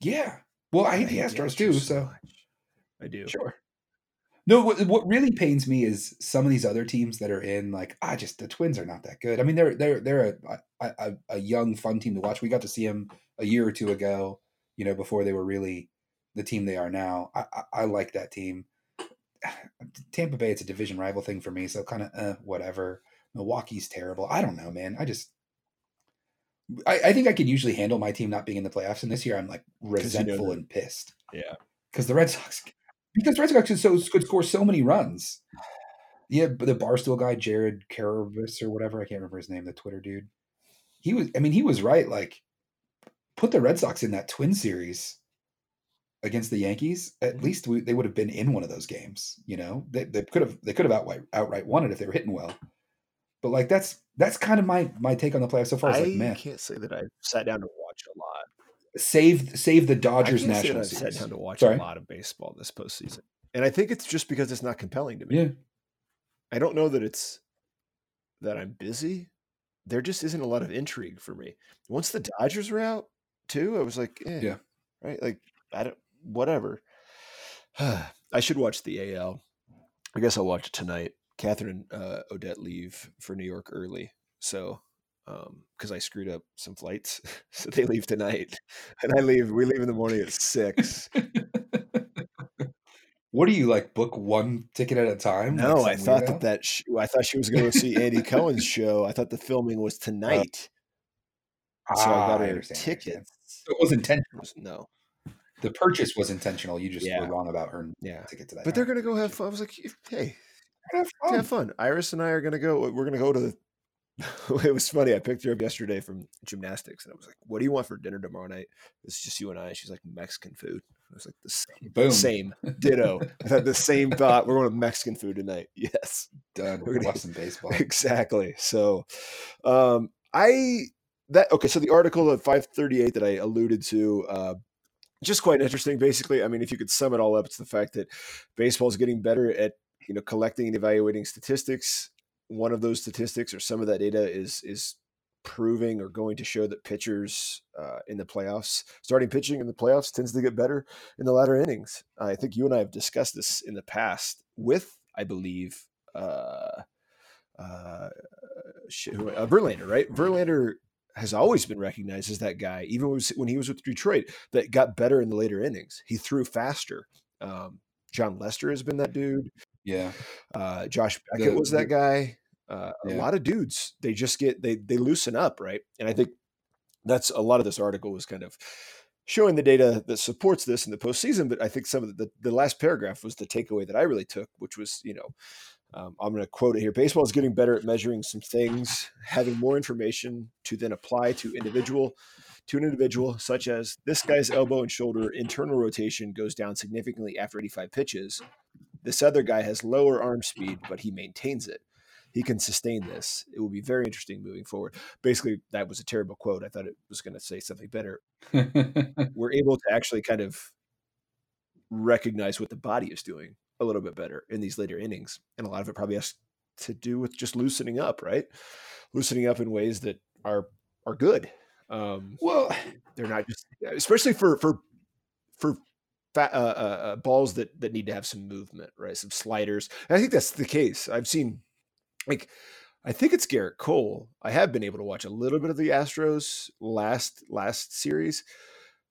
Yeah. 0.00 0.36
Well, 0.72 0.86
I 0.86 0.96
hate 0.96 1.08
the 1.08 1.18
Astros 1.18 1.56
too, 1.56 1.72
so 1.74 2.10
I 3.02 3.08
do. 3.08 3.26
Sure. 3.28 3.54
No, 4.46 4.62
what, 4.62 4.80
what 4.86 5.06
really 5.06 5.30
pains 5.30 5.68
me 5.68 5.84
is 5.84 6.16
some 6.20 6.44
of 6.44 6.50
these 6.50 6.64
other 6.64 6.84
teams 6.84 7.18
that 7.18 7.30
are 7.30 7.40
in 7.40 7.70
like 7.70 7.96
I 8.00 8.16
just 8.16 8.38
the 8.38 8.48
Twins 8.48 8.78
are 8.78 8.86
not 8.86 9.02
that 9.02 9.20
good. 9.20 9.40
I 9.40 9.42
mean, 9.42 9.56
they're 9.56 9.74
they're 9.74 10.00
they're 10.00 10.38
a, 10.80 10.92
a, 10.98 11.12
a 11.28 11.38
young 11.38 11.74
fun 11.74 12.00
team 12.00 12.14
to 12.14 12.20
watch. 12.20 12.40
We 12.40 12.48
got 12.48 12.62
to 12.62 12.68
see 12.68 12.86
them 12.86 13.08
a 13.38 13.44
year 13.44 13.66
or 13.66 13.72
two 13.72 13.90
ago, 13.90 14.40
you 14.78 14.86
know, 14.86 14.94
before 14.94 15.24
they 15.24 15.34
were 15.34 15.44
really 15.44 15.90
the 16.34 16.44
team 16.44 16.64
they 16.64 16.76
are 16.78 16.88
now. 16.88 17.30
I, 17.34 17.44
I, 17.52 17.62
I 17.80 17.84
like 17.84 18.12
that 18.12 18.32
team. 18.32 18.64
Tampa 20.12 20.38
Bay, 20.38 20.52
it's 20.52 20.62
a 20.62 20.66
division 20.66 20.96
rival 20.96 21.20
thing 21.20 21.42
for 21.42 21.50
me, 21.50 21.66
so 21.66 21.82
kind 21.82 22.02
of 22.02 22.10
uh, 22.16 22.36
whatever. 22.42 23.02
Milwaukee's 23.34 23.88
terrible. 23.88 24.26
I 24.30 24.40
don't 24.40 24.56
know, 24.56 24.70
man. 24.70 24.96
I 24.98 25.04
just 25.04 25.30
I, 26.86 27.00
I, 27.06 27.12
think 27.12 27.28
I 27.28 27.32
can 27.32 27.46
usually 27.46 27.74
handle 27.74 27.98
my 27.98 28.12
team 28.12 28.30
not 28.30 28.46
being 28.46 28.58
in 28.58 28.64
the 28.64 28.70
playoffs, 28.70 29.02
and 29.02 29.12
this 29.12 29.26
year 29.26 29.36
I'm 29.36 29.48
like 29.48 29.64
resentful 29.82 30.36
you 30.36 30.42
know 30.42 30.52
and 30.52 30.68
pissed. 30.68 31.14
Yeah, 31.32 31.54
because 31.92 32.06
the 32.06 32.14
Red 32.14 32.30
Sox, 32.30 32.62
because 33.14 33.34
the 33.34 33.42
Red 33.42 33.50
Sox 33.50 33.68
could, 33.68 33.78
so, 33.78 33.98
could 34.10 34.24
score 34.24 34.42
so 34.42 34.64
many 34.64 34.82
runs. 34.82 35.40
Yeah, 36.30 36.46
but 36.46 36.66
the 36.66 36.74
Barstool 36.74 37.18
guy, 37.18 37.34
Jared 37.34 37.84
Carrabis 37.90 38.62
or 38.62 38.70
whatever, 38.70 39.00
I 39.00 39.06
can't 39.06 39.20
remember 39.20 39.38
his 39.38 39.48
name, 39.48 39.64
the 39.64 39.72
Twitter 39.72 40.00
dude. 40.00 40.28
He 41.00 41.14
was, 41.14 41.28
I 41.34 41.38
mean, 41.38 41.52
he 41.52 41.62
was 41.62 41.80
right. 41.80 42.08
Like, 42.08 42.42
put 43.38 43.52
the 43.52 43.60
Red 43.60 43.78
Sox 43.78 44.02
in 44.02 44.10
that 44.10 44.28
Twin 44.28 44.52
series 44.52 45.16
against 46.22 46.50
the 46.50 46.58
Yankees. 46.58 47.14
At 47.22 47.36
mm-hmm. 47.36 47.44
least 47.44 47.66
we, 47.66 47.80
they 47.80 47.94
would 47.94 48.04
have 48.04 48.14
been 48.14 48.28
in 48.28 48.52
one 48.52 48.62
of 48.62 48.68
those 48.68 48.86
games. 48.86 49.40
You 49.46 49.56
know, 49.56 49.86
they, 49.90 50.04
they 50.04 50.22
could 50.22 50.42
have 50.42 50.58
they 50.62 50.72
could 50.72 50.84
have 50.84 50.92
outright 50.92 51.22
outright 51.32 51.66
won 51.66 51.84
it 51.84 51.92
if 51.92 51.98
they 51.98 52.06
were 52.06 52.12
hitting 52.12 52.32
well. 52.32 52.52
But 53.40 53.50
like 53.50 53.68
that's 53.68 54.00
that's 54.16 54.36
kind 54.36 54.60
of 54.60 54.66
my 54.66 54.90
my 54.98 55.14
take 55.14 55.34
on 55.34 55.40
the 55.40 55.48
playoffs 55.48 55.68
so 55.68 55.78
far. 55.78 55.90
It's 55.90 56.00
I 56.00 56.02
like, 56.02 56.14
man, 56.14 56.34
can't 56.34 56.60
say 56.60 56.74
that 56.74 56.92
I've 56.92 57.08
sat 57.20 57.46
down 57.46 57.60
to 57.60 57.68
watch 57.78 58.02
a 58.14 58.18
lot. 58.18 58.44
Save 58.96 59.58
save 59.58 59.86
the 59.86 59.94
Dodgers 59.94 60.44
national. 60.44 60.80
I've 60.80 60.86
sat 60.86 61.14
down 61.14 61.30
to 61.30 61.36
watch 61.36 61.60
Sorry? 61.60 61.76
a 61.76 61.78
lot 61.78 61.96
of 61.96 62.06
baseball 62.08 62.54
this 62.58 62.72
postseason, 62.72 63.20
and 63.54 63.64
I 63.64 63.70
think 63.70 63.92
it's 63.92 64.06
just 64.06 64.28
because 64.28 64.50
it's 64.50 64.62
not 64.62 64.78
compelling 64.78 65.20
to 65.20 65.26
me. 65.26 65.36
Yeah, 65.36 65.48
I 66.50 66.58
don't 66.58 66.74
know 66.74 66.88
that 66.88 67.02
it's 67.02 67.38
that 68.40 68.56
I'm 68.56 68.74
busy. 68.78 69.28
There 69.86 70.02
just 70.02 70.24
isn't 70.24 70.40
a 70.40 70.46
lot 70.46 70.62
of 70.62 70.72
intrigue 70.72 71.20
for 71.20 71.34
me. 71.34 71.54
Once 71.88 72.10
the 72.10 72.28
Dodgers 72.40 72.70
are 72.70 72.80
out, 72.80 73.06
too, 73.48 73.78
I 73.78 73.82
was 73.82 73.98
like, 73.98 74.22
eh, 74.26 74.40
yeah, 74.42 74.56
right. 75.02 75.22
Like 75.22 75.40
I 75.72 75.84
don't, 75.84 75.98
whatever. 76.22 76.82
I 77.78 78.40
should 78.40 78.58
watch 78.58 78.82
the 78.82 79.14
AL. 79.14 79.42
I 80.16 80.20
guess 80.20 80.36
I'll 80.36 80.46
watch 80.46 80.68
it 80.68 80.72
tonight. 80.72 81.12
Catherine 81.36 81.84
uh, 81.92 82.20
Odette 82.30 82.58
leave 82.58 83.10
for 83.20 83.36
New 83.36 83.44
York 83.44 83.68
early, 83.72 84.10
so 84.40 84.80
because 85.76 85.90
um, 85.90 85.94
I 85.94 85.98
screwed 85.98 86.28
up 86.28 86.42
some 86.56 86.74
flights, 86.74 87.20
so 87.52 87.70
they 87.70 87.84
leave 87.84 88.06
tonight, 88.06 88.58
and 89.02 89.12
I 89.16 89.20
leave. 89.20 89.50
We 89.50 89.64
leave 89.64 89.80
in 89.80 89.86
the 89.86 89.92
morning 89.92 90.20
at 90.20 90.32
six. 90.32 91.08
what 93.30 93.46
do 93.46 93.52
you 93.52 93.66
like? 93.66 93.94
Book 93.94 94.16
one 94.16 94.64
ticket 94.74 94.98
at 94.98 95.08
a 95.08 95.16
time? 95.16 95.56
No, 95.56 95.76
like 95.76 95.94
I 95.94 95.96
thought 95.96 96.26
that 96.26 96.40
that 96.40 96.64
sh- 96.64 96.82
I 96.98 97.06
thought 97.06 97.24
she 97.24 97.38
was 97.38 97.50
going 97.50 97.70
to 97.70 97.78
see 97.78 97.96
Andy 97.96 98.22
Cohen's 98.22 98.64
show. 98.64 99.04
I 99.04 99.12
thought 99.12 99.30
the 99.30 99.38
filming 99.38 99.80
was 99.80 99.96
uh, 99.96 100.04
tonight, 100.04 100.68
so 101.96 102.02
I 102.02 102.04
got 102.04 102.40
ah, 102.40 102.44
her 102.46 102.60
tickets. 102.60 103.32
So 103.44 103.72
it 103.72 103.76
was 103.80 103.92
intentional. 103.92 104.44
No, 104.56 104.86
the 105.62 105.70
purchase 105.70 106.14
was 106.16 106.30
intentional. 106.30 106.78
You 106.78 106.90
just 106.90 107.06
yeah. 107.06 107.20
were 107.20 107.26
wrong 107.26 107.48
about 107.48 107.70
her 107.70 107.90
yeah. 108.00 108.22
ticket 108.24 108.48
to 108.50 108.56
that. 108.56 108.64
But 108.64 108.74
they're 108.74 108.84
going 108.84 108.98
to 108.98 109.02
go 109.02 109.14
have 109.16 109.32
fun. 109.32 109.46
I 109.46 109.50
was 109.50 109.60
like, 109.60 109.74
hey, 110.08 110.36
have 110.92 111.08
fun. 111.22 111.34
Have 111.34 111.46
fun. 111.46 111.72
Iris 111.78 112.12
and 112.12 112.22
I 112.22 112.28
are 112.30 112.40
gonna 112.40 112.58
go. 112.58 112.90
We're 112.90 113.04
gonna 113.04 113.18
go 113.18 113.32
to 113.32 113.40
the. 113.40 113.54
it 114.64 114.74
was 114.74 114.88
funny. 114.88 115.14
I 115.14 115.20
picked 115.20 115.44
her 115.44 115.52
up 115.52 115.62
yesterday 115.62 116.00
from 116.00 116.26
gymnastics, 116.44 117.04
and 117.04 117.12
I 117.12 117.16
was 117.16 117.26
like, 117.26 117.36
"What 117.46 117.58
do 117.58 117.64
you 117.64 117.72
want 117.72 117.86
for 117.86 117.96
dinner 117.96 118.18
tomorrow 118.18 118.48
night?" 118.48 118.66
It's 119.04 119.22
just 119.22 119.40
you 119.40 119.50
and 119.50 119.58
I. 119.58 119.72
She's 119.72 119.90
like 119.90 120.00
Mexican 120.04 120.54
food. 120.54 120.80
I 121.10 121.14
was 121.14 121.26
like 121.26 121.36
the 121.44 121.50
same. 121.50 121.92
Boom. 121.92 122.10
Same. 122.10 122.54
Ditto. 122.78 123.20
I 123.44 123.48
had 123.48 123.64
the 123.64 123.74
same 123.74 124.10
thought. 124.10 124.46
We're 124.46 124.58
going 124.58 124.70
to 124.70 124.76
Mexican 124.76 125.14
food 125.14 125.36
tonight. 125.36 125.68
Yes. 125.76 126.28
Done. 126.54 126.82
We're 126.84 126.94
gonna 126.94 127.06
watch 127.06 127.18
some 127.18 127.32
baseball. 127.32 127.72
Exactly. 127.74 128.54
So, 128.58 129.06
um, 129.64 130.10
I 130.34 130.86
that 131.30 131.50
okay. 131.52 131.68
So 131.68 131.80
the 131.80 131.90
article 131.90 132.32
at 132.32 132.42
five 132.42 132.66
thirty 132.66 133.02
eight 133.02 133.14
that 133.14 133.24
I 133.24 133.36
alluded 133.36 133.82
to. 133.86 134.26
Uh, 134.28 134.54
just 135.24 135.42
quite 135.42 135.60
interesting. 135.60 135.98
Basically, 135.98 136.44
I 136.44 136.48
mean, 136.48 136.62
if 136.62 136.70
you 136.70 136.78
could 136.78 136.90
sum 136.90 137.12
it 137.12 137.18
all 137.18 137.36
up, 137.36 137.46
it's 137.46 137.56
the 137.56 137.64
fact 137.64 137.94
that 137.94 138.06
baseball 138.56 138.86
is 138.86 138.96
getting 138.96 139.20
better 139.20 139.52
at 139.52 139.72
you 140.08 140.14
know 140.14 140.20
collecting 140.20 140.66
and 140.68 140.76
evaluating 140.76 141.24
statistics 141.24 142.10
one 142.48 142.72
of 142.72 142.80
those 142.80 143.00
statistics 143.00 143.54
or 143.54 143.60
some 143.60 143.80
of 143.80 143.86
that 143.86 144.00
data 144.00 144.28
is 144.28 144.62
is 144.64 144.96
proving 145.44 146.00
or 146.00 146.08
going 146.08 146.36
to 146.36 146.44
show 146.44 146.66
that 146.66 146.82
pitchers 146.84 147.62
uh, 147.78 147.98
in 148.08 148.16
the 148.18 148.24
playoffs 148.24 148.84
starting 149.02 149.28
pitching 149.28 149.60
in 149.60 149.66
the 149.66 149.72
playoffs 149.72 150.12
tends 150.12 150.32
to 150.32 150.42
get 150.42 150.56
better 150.56 150.84
in 151.18 151.24
the 151.24 151.32
latter 151.32 151.56
innings 151.56 152.04
i 152.18 152.34
think 152.34 152.56
you 152.56 152.64
and 152.64 152.74
i 152.74 152.78
have 152.78 152.90
discussed 152.90 153.34
this 153.34 153.60
in 153.60 153.74
the 153.74 153.82
past 153.82 154.42
with 154.56 154.98
i 155.16 155.22
believe 155.22 155.84
uh, 156.14 156.82
uh, 157.58 158.08
uh, 158.88 159.46
Verlander, 159.46 159.88
right? 159.88 160.10
Verlander 160.12 160.74
has 161.18 161.34
always 161.34 161.66
been 161.66 161.78
recognized 161.78 162.30
as 162.30 162.38
that 162.38 162.58
guy, 162.58 162.84
even 162.88 163.18
when 163.36 163.48
he 163.48 163.56
was 163.56 163.68
with 163.68 163.82
Detroit, 163.82 164.24
that 164.52 164.70
got 164.70 164.96
better 164.96 165.20
in 165.20 165.28
the 165.28 165.36
later 165.36 165.62
innings. 165.62 166.02
He 166.06 166.16
threw 166.16 166.44
faster. 166.44 167.06
Um, 167.40 167.80
Jon 168.12 168.38
Lester 168.38 168.70
has 168.70 168.82
been 168.82 168.96
that 168.98 169.12
dude. 169.12 169.50
Yeah. 169.84 170.12
Uh, 170.54 170.86
Josh 170.86 171.20
Beckett 171.32 171.54
the, 171.54 171.58
was 171.58 171.70
that 171.72 171.86
guy. 171.86 172.38
Uh, 172.68 172.92
yeah. 173.06 173.14
A 173.14 173.16
lot 173.16 173.34
of 173.34 173.42
dudes, 173.42 173.94
they 174.00 174.12
just 174.12 174.38
get 174.38 174.62
they 174.62 174.76
they 174.76 174.98
loosen 174.98 175.34
up, 175.34 175.60
right? 175.60 175.80
And 175.98 176.08
I 176.08 176.12
think 176.12 176.30
that's 177.04 177.30
a 177.30 177.40
lot 177.40 177.60
of 177.60 177.64
this 177.64 177.78
article 177.78 178.12
was 178.12 178.26
kind 178.26 178.42
of 178.42 178.56
showing 179.24 179.54
the 179.54 179.62
data 179.62 180.02
that 180.06 180.18
supports 180.18 180.64
this 180.64 180.86
in 180.86 180.90
the 180.90 180.98
postseason. 180.98 181.48
But 181.48 181.62
I 181.62 181.68
think 181.68 181.86
some 181.86 182.02
of 182.02 182.16
the, 182.16 182.30
the 182.40 182.50
last 182.50 182.80
paragraph 182.80 183.24
was 183.24 183.34
the 183.34 183.46
takeaway 183.46 183.86
that 183.86 183.96
I 183.96 184.02
really 184.02 184.24
took, 184.24 184.48
which 184.58 184.76
was, 184.76 185.00
you 185.04 185.14
know, 185.14 185.28
um, 185.94 186.16
I'm 186.20 186.32
going 186.32 186.42
to 186.42 186.48
quote 186.48 186.76
it 186.76 186.80
here. 186.80 186.92
Baseball 186.92 187.24
is 187.24 187.32
getting 187.32 187.54
better 187.54 187.74
at 187.74 187.84
measuring 187.84 188.22
some 188.22 188.40
things, 188.40 189.10
having 189.26 189.58
more 189.58 189.76
information 189.76 190.50
to 190.64 190.76
then 190.76 190.92
apply 190.92 191.32
to 191.32 191.54
individual 191.54 192.14
to 192.66 192.76
an 192.76 192.84
individual, 192.84 193.38
such 193.38 193.66
as 193.66 193.96
this 194.04 194.20
guy's 194.22 194.50
elbow 194.50 194.82
and 194.82 194.92
shoulder 194.92 195.30
internal 195.30 195.78
rotation 195.78 196.32
goes 196.32 196.54
down 196.54 196.76
significantly 196.76 197.38
after 197.38 197.58
85 197.58 197.90
pitches. 197.90 198.42
This 199.02 199.22
other 199.22 199.42
guy 199.42 199.62
has 199.62 199.82
lower 199.82 200.22
arm 200.22 200.42
speed, 200.42 200.80
but 200.86 201.00
he 201.00 201.10
maintains 201.10 201.66
it. 201.66 201.80
He 202.30 202.42
can 202.42 202.58
sustain 202.58 203.06
this. 203.06 203.46
It 203.56 203.60
will 203.60 203.70
be 203.70 203.80
very 203.80 204.04
interesting 204.04 204.42
moving 204.42 204.66
forward. 204.66 204.94
Basically, 205.22 205.62
that 205.72 205.88
was 205.88 205.98
a 205.98 206.04
terrible 206.04 206.36
quote. 206.36 206.62
I 206.62 206.68
thought 206.68 206.84
it 206.84 206.96
was 207.08 207.22
going 207.22 207.32
to 207.32 207.40
say 207.40 207.58
something 207.58 207.88
better. 207.88 208.20
We're 208.52 209.54
able 209.54 209.78
to 209.78 209.84
actually 209.90 210.20
kind 210.20 210.42
of 210.42 210.72
recognize 211.90 212.60
what 212.60 212.68
the 212.68 212.76
body 212.76 213.06
is 213.06 213.22
doing 213.22 213.56
a 213.80 213.84
little 213.84 214.02
bit 214.02 214.14
better 214.14 214.44
in 214.48 214.60
these 214.60 214.78
later 214.78 214.98
innings. 214.98 215.40
And 215.56 215.66
a 215.66 215.70
lot 215.70 215.80
of 215.80 215.88
it 215.88 215.94
probably 215.94 216.16
has 216.16 216.34
to 216.78 216.94
do 216.94 217.18
with 217.18 217.36
just 217.36 217.56
loosening 217.56 217.98
up, 217.98 218.22
right? 218.22 218.46
Loosening 219.12 219.46
up 219.46 219.60
in 219.60 219.70
ways 219.70 220.00
that 220.00 220.20
are 220.44 220.68
are 221.06 221.14
good. 221.14 221.50
Um, 221.90 222.36
well, 222.40 222.70
they're 223.16 223.26
not 223.26 223.46
just, 223.48 223.66
especially 223.82 224.32
for 224.34 224.58
for 224.58 224.80
for 225.58 225.76
fat, 226.34 226.52
uh, 226.52 226.56
uh, 226.56 227.00
uh, 227.02 227.16
balls 227.16 227.54
that 227.54 227.80
that 227.80 227.92
need 227.92 228.06
to 228.06 228.14
have 228.14 228.26
some 228.26 228.46
movement, 228.46 228.90
right? 228.98 229.16
Some 229.16 229.30
sliders. 229.30 229.88
And 230.08 230.16
I 230.16 230.20
think 230.20 230.32
that's 230.32 230.50
the 230.50 230.64
case. 230.64 231.08
I've 231.08 231.26
seen, 231.26 231.60
like, 232.26 232.48
I 233.04 233.12
think 233.12 233.32
it's 233.32 233.46
Gerrit 233.46 233.78
Cole. 233.78 234.28
I 234.42 234.50
have 234.50 234.70
been 234.70 234.84
able 234.84 234.98
to 234.98 235.04
watch 235.04 235.24
a 235.24 235.30
little 235.30 235.58
bit 235.58 235.70
of 235.70 235.76
the 235.76 235.88
Astros 235.88 236.70
last 236.80 237.42
last 237.48 237.98
series. 237.98 238.44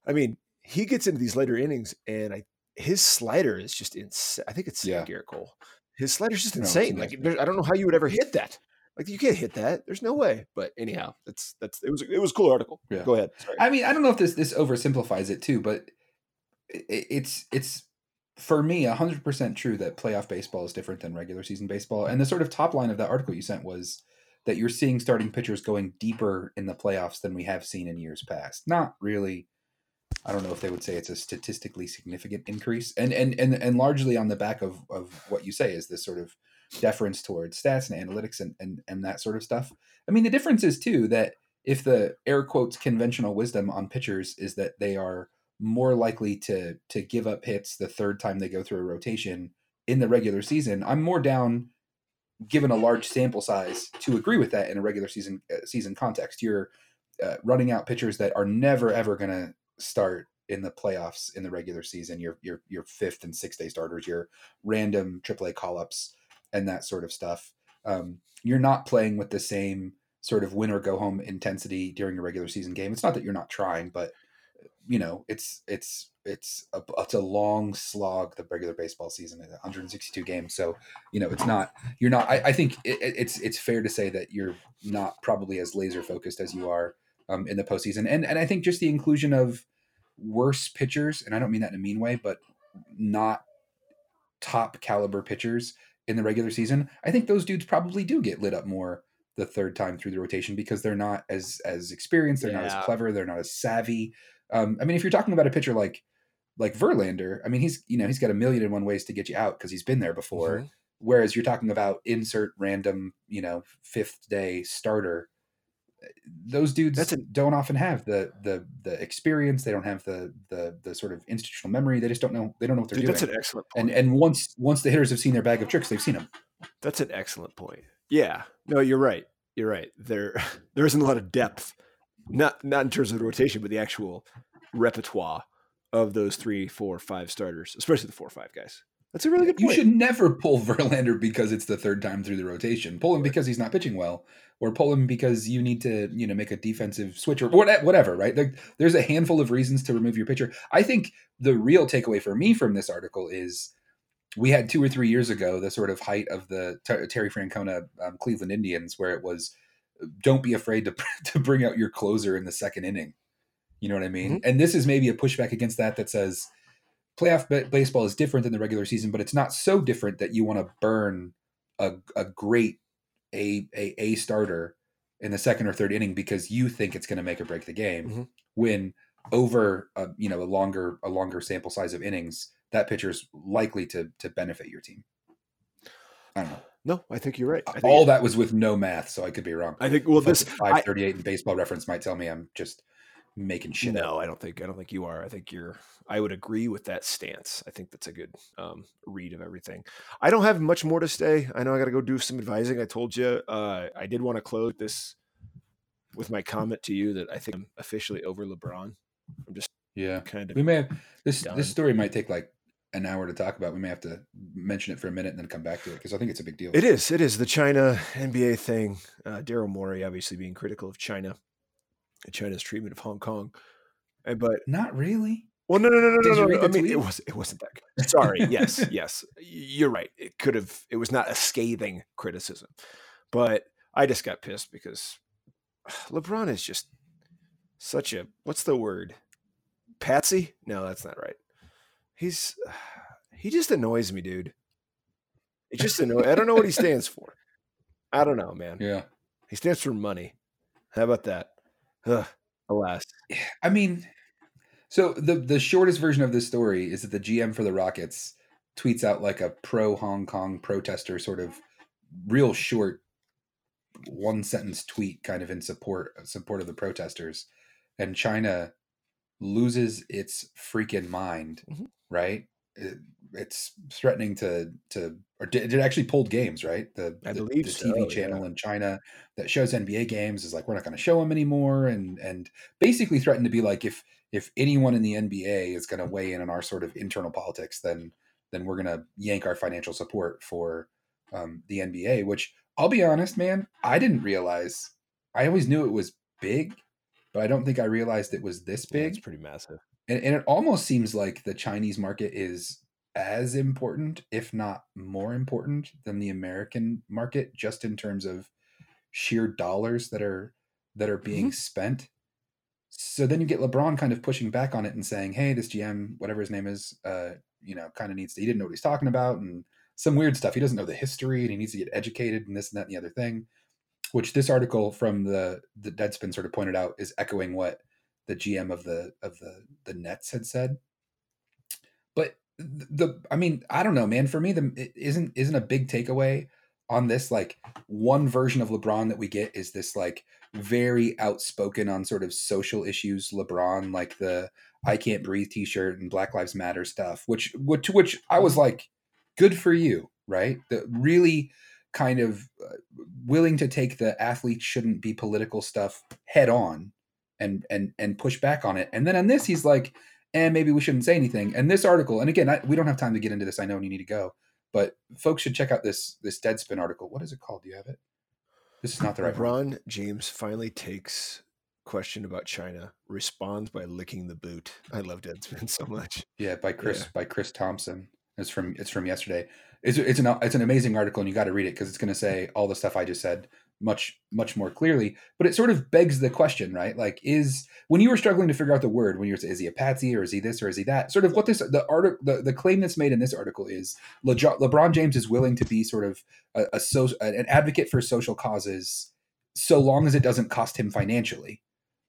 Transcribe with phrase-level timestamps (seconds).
[0.06, 2.44] I mean, he gets into these later innings, and I
[2.78, 4.46] his slider is just insane.
[4.48, 5.04] I think it's yeah.
[5.04, 5.54] Gerrit Cole.
[5.98, 6.96] His slider is just insane.
[6.96, 8.60] No, like I don't know how you would ever hit that.
[8.98, 9.86] Like you can't hit that.
[9.86, 10.46] There's no way.
[10.56, 12.80] But anyhow, that's that's it was it was a cool article.
[12.90, 13.04] Yeah.
[13.04, 13.32] Go ahead.
[13.40, 13.58] Sorry.
[13.60, 15.90] I mean, I don't know if this this oversimplifies it too, but
[16.70, 17.84] it, it's it's
[18.38, 22.06] for me 100% true that playoff baseball is different than regular season baseball.
[22.06, 24.04] And the sort of top line of that article you sent was
[24.46, 27.98] that you're seeing starting pitchers going deeper in the playoffs than we have seen in
[27.98, 28.68] years past.
[28.68, 29.48] Not really
[30.26, 33.54] I don't know if they would say it's a statistically significant increase, and and and
[33.54, 36.36] and largely on the back of of what you say is this sort of
[36.82, 39.72] deference towards stats and analytics and and and that sort of stuff.
[40.08, 44.36] I mean, the difference is too that if the air quotes conventional wisdom on pitchers
[44.38, 48.50] is that they are more likely to to give up hits the third time they
[48.50, 49.52] go through a rotation
[49.88, 51.70] in the regular season, I'm more down
[52.48, 55.96] given a large sample size to agree with that in a regular season uh, season
[55.96, 56.42] context.
[56.42, 56.70] You're
[57.24, 61.44] uh, running out pitchers that are never ever going to start in the playoffs in
[61.44, 62.20] the regular season.
[62.20, 64.30] Your your your fifth and sixth day starters, your
[64.64, 66.16] random AAA call ups,
[66.54, 67.52] and that sort of stuff.
[67.86, 72.18] Um, you're not playing with the same sort of win or go home intensity during
[72.18, 72.92] a regular season game.
[72.92, 74.12] It's not that you're not trying, but
[74.88, 78.36] you know, it's it's it's a it's a long slog.
[78.36, 80.76] The regular baseball season is 162 games, so
[81.12, 82.30] you know it's not you're not.
[82.30, 86.04] I, I think it, it's it's fair to say that you're not probably as laser
[86.04, 86.96] focused as you are
[87.30, 88.06] um, in the postseason.
[88.10, 89.66] And and I think just the inclusion of
[90.18, 92.40] worse pitchers, and I don't mean that in a mean way, but
[92.98, 93.44] not
[94.42, 95.74] top caliber pitchers
[96.08, 99.04] in the regular season, I think those dudes probably do get lit up more
[99.36, 102.62] the third time through the rotation because they're not as as experienced, they're yeah.
[102.62, 104.14] not as clever, they're not as savvy.
[104.52, 106.04] Um, I mean, if you're talking about a pitcher like
[106.58, 109.14] like Verlander, I mean, he's you know he's got a million and one ways to
[109.14, 110.58] get you out because he's been there before.
[110.58, 110.68] Mm-hmm.
[111.00, 115.30] Whereas you're talking about insert random, you know, fifth day starter
[116.46, 119.64] those dudes a, don't often have the the the experience.
[119.64, 122.00] They don't have the the the sort of institutional memory.
[122.00, 122.54] They just don't know.
[122.60, 123.14] They don't know what they're dude, doing.
[123.14, 123.90] That's an excellent point.
[123.90, 126.30] And and once once the hitters have seen their bag of tricks, they've seen them.
[126.82, 127.84] That's an excellent point.
[128.10, 128.44] Yeah.
[128.68, 129.26] No, you're right.
[129.56, 129.92] You're right.
[129.98, 130.42] There
[130.76, 131.74] there isn't a lot of depth,
[132.30, 134.26] not not in terms of the rotation, but the actual
[134.74, 135.44] repertoire
[135.94, 138.84] of those three, four, five starters, especially the four or five guys.
[139.14, 139.70] That's a really good point.
[139.70, 143.00] You should never pull Verlander because it's the third time through the rotation.
[143.00, 144.26] Pull him because he's not pitching well,
[144.60, 148.16] or pull him because you need to, you know, make a defensive switch or whatever,
[148.16, 148.36] right?
[148.78, 150.54] there's a handful of reasons to remove your pitcher.
[150.72, 153.74] I think the real takeaway for me from this article is
[154.36, 157.88] we had two or three years ago the sort of height of the Terry Francona
[158.04, 159.56] um, Cleveland Indians, where it was
[160.22, 160.96] don't be afraid to
[161.32, 163.14] to bring out your closer in the second inning.
[163.80, 164.38] You know what I mean?
[164.38, 164.50] Mm-hmm.
[164.50, 166.48] And this is maybe a pushback against that that says
[167.20, 170.34] playoff b- baseball is different than the regular season, but it's not so different that
[170.34, 171.34] you want to burn
[171.80, 172.80] a, a great
[173.34, 174.76] a, a a starter
[175.20, 177.66] in the second or third inning because you think it's going to make or break
[177.66, 178.10] the game.
[178.10, 178.22] Mm-hmm.
[178.56, 178.94] When
[179.32, 183.28] over a, you know a longer a longer sample size of innings, that pitcher is
[183.34, 185.04] likely to to benefit your team.
[186.36, 186.60] I don't know.
[186.86, 187.64] No, I think you're right.
[187.66, 189.76] Think All that was with no math, so I could be wrong.
[189.82, 192.84] I think well, this five thirty eight in baseball reference might tell me I'm just
[193.38, 193.94] making shit.
[193.94, 194.20] No, up.
[194.20, 195.24] I don't think I don't think you are.
[195.24, 195.80] I think you're.
[196.10, 197.64] I would agree with that stance.
[197.68, 199.84] I think that's a good um, read of everything.
[200.22, 201.50] I don't have much more to say.
[201.54, 202.82] I know I got to go do some advising.
[202.82, 203.42] I told you.
[203.48, 205.16] Uh, I did want to close this
[206.16, 208.94] with my comment to you that I think I'm officially over LeBron.
[209.48, 210.56] I'm just yeah, kind of.
[210.56, 210.90] We may have
[211.24, 211.44] this.
[211.44, 211.58] Done.
[211.58, 212.52] This story might take like
[212.94, 213.74] an hour to talk about.
[213.74, 214.22] We may have to
[214.56, 216.40] mention it for a minute and then come back to it because I think it's
[216.40, 216.72] a big deal.
[216.74, 217.12] It is.
[217.12, 218.98] It is the China NBA thing.
[219.26, 221.36] Uh, Daryl Morey obviously being critical of China
[222.32, 223.54] China's treatment of Hong Kong.
[224.26, 225.46] And, but Not really.
[225.68, 226.62] well, no, no, no, no, Did no, no.
[226.62, 228.10] I mean, it was it wasn't that good.
[228.10, 228.40] Sorry.
[228.50, 229.24] yes, yes.
[229.40, 230.10] You're right.
[230.18, 230.82] It could have.
[230.90, 232.70] It was not a scathing criticism,
[233.32, 233.64] but
[233.94, 235.18] I just got pissed because
[236.10, 236.88] LeBron is just
[237.80, 239.16] such a what's the word?
[240.00, 240.54] Patsy?
[240.66, 241.36] No, that's not right.
[242.16, 242.56] He's
[243.38, 244.54] he just annoys me, dude.
[245.70, 246.26] It just annoys.
[246.26, 247.34] I don't know what he stands for.
[248.12, 248.78] I don't know, man.
[248.80, 249.04] Yeah.
[249.50, 250.34] He stands for money.
[250.92, 251.50] How about that?
[252.08, 252.28] Ugh,
[252.70, 253.04] alas.
[253.64, 254.08] I mean,
[254.90, 258.36] so the the shortest version of this story is that the GM for the Rockets
[258.78, 261.60] tweets out like a pro Hong Kong protester sort of
[262.28, 263.02] real short
[264.08, 267.48] one sentence tweet kind of in support support of the protesters
[267.98, 268.74] and China
[269.42, 271.88] loses its freaking mind, Mhm.
[272.10, 272.48] right?
[272.78, 273.00] It-
[273.34, 276.94] it's threatening to to or did, it actually pulled games, right?
[276.96, 278.46] The, I the, believe the so, TV channel yeah.
[278.46, 279.00] in China
[279.36, 282.50] that shows NBA games is like we're not going to show them anymore, and and
[282.80, 286.34] basically threatened to be like if if anyone in the NBA is going to weigh
[286.34, 288.12] in on our sort of internal politics, then
[288.52, 290.90] then we're going to yank our financial support for
[291.34, 292.26] um, the NBA.
[292.26, 294.92] Which I'll be honest, man, I didn't realize.
[295.36, 296.74] I always knew it was big,
[297.34, 299.80] but I don't think I realized it was this Yeah, big it's pretty massive.
[300.08, 302.80] And, and it almost seems like the Chinese market is
[303.16, 308.50] as important, if not more important, than the American market, just in terms of
[309.12, 310.54] sheer dollars that are
[310.96, 312.08] that are being spent.
[312.90, 315.68] So then you get LeBron kind of pushing back on it and saying, "Hey, this
[315.68, 317.32] GM, whatever his name is, uh,
[317.62, 318.42] you know, kind of needs to.
[318.42, 320.54] He didn't know what he's talking about, and some weird stuff.
[320.54, 322.88] He doesn't know the history, and he needs to get educated, and this and that
[322.88, 323.48] and the other thing."
[324.14, 327.82] Which this article from the the Deadspin sort of pointed out is echoing what
[328.28, 330.78] the GM of the of the the Nets had said.
[332.16, 334.28] But the I mean, I don't know, man.
[334.28, 336.48] For me, the it isn't isn't a big takeaway
[336.90, 337.58] on this like
[337.88, 340.24] one version of LeBron that we get is this like
[340.54, 344.50] very outspoken on sort of social issues LeBron like the
[344.86, 348.88] I can't breathe t-shirt and Black Lives Matter stuff which which which I was like
[349.38, 351.52] good for you right the really
[351.94, 352.76] kind of uh,
[353.26, 356.92] willing to take the athlete shouldn't be political stuff head on
[357.40, 359.96] and and and push back on it and then on this he's like
[360.34, 362.98] and maybe we shouldn't say anything and this article and again I, we don't have
[362.98, 364.34] time to get into this I know you need to go
[364.74, 367.10] but folks should check out this this Deadspin article.
[367.10, 367.64] What is it called?
[367.64, 367.98] Do you have it?
[368.82, 369.80] This is not the right one.
[369.88, 371.42] James finally takes
[371.86, 374.74] question about China, responds by licking the boot.
[374.92, 376.26] I love Deadspin so much.
[376.38, 377.06] Yeah, by Chris Yeah.
[377.14, 378.10] by Chris Thompson.
[378.38, 379.48] It's from it's from yesterday.
[379.84, 381.98] It's it's an it's an amazing article, and you got to read it because it's
[381.98, 383.48] going to say all the stuff I just said
[383.80, 385.16] much much more clearly.
[385.38, 386.98] But it sort of begs the question, right?
[386.98, 389.68] Like, is when you were struggling to figure out the word, when you're is he
[389.68, 391.12] a patsy or is he this or is he that?
[391.12, 393.96] Sort of what this the article the, the claim that's made in this article is
[394.24, 396.24] Le, LeBron James is willing to be sort of
[396.56, 399.12] a, a so, an advocate for social causes
[399.56, 401.62] so long as it doesn't cost him financially,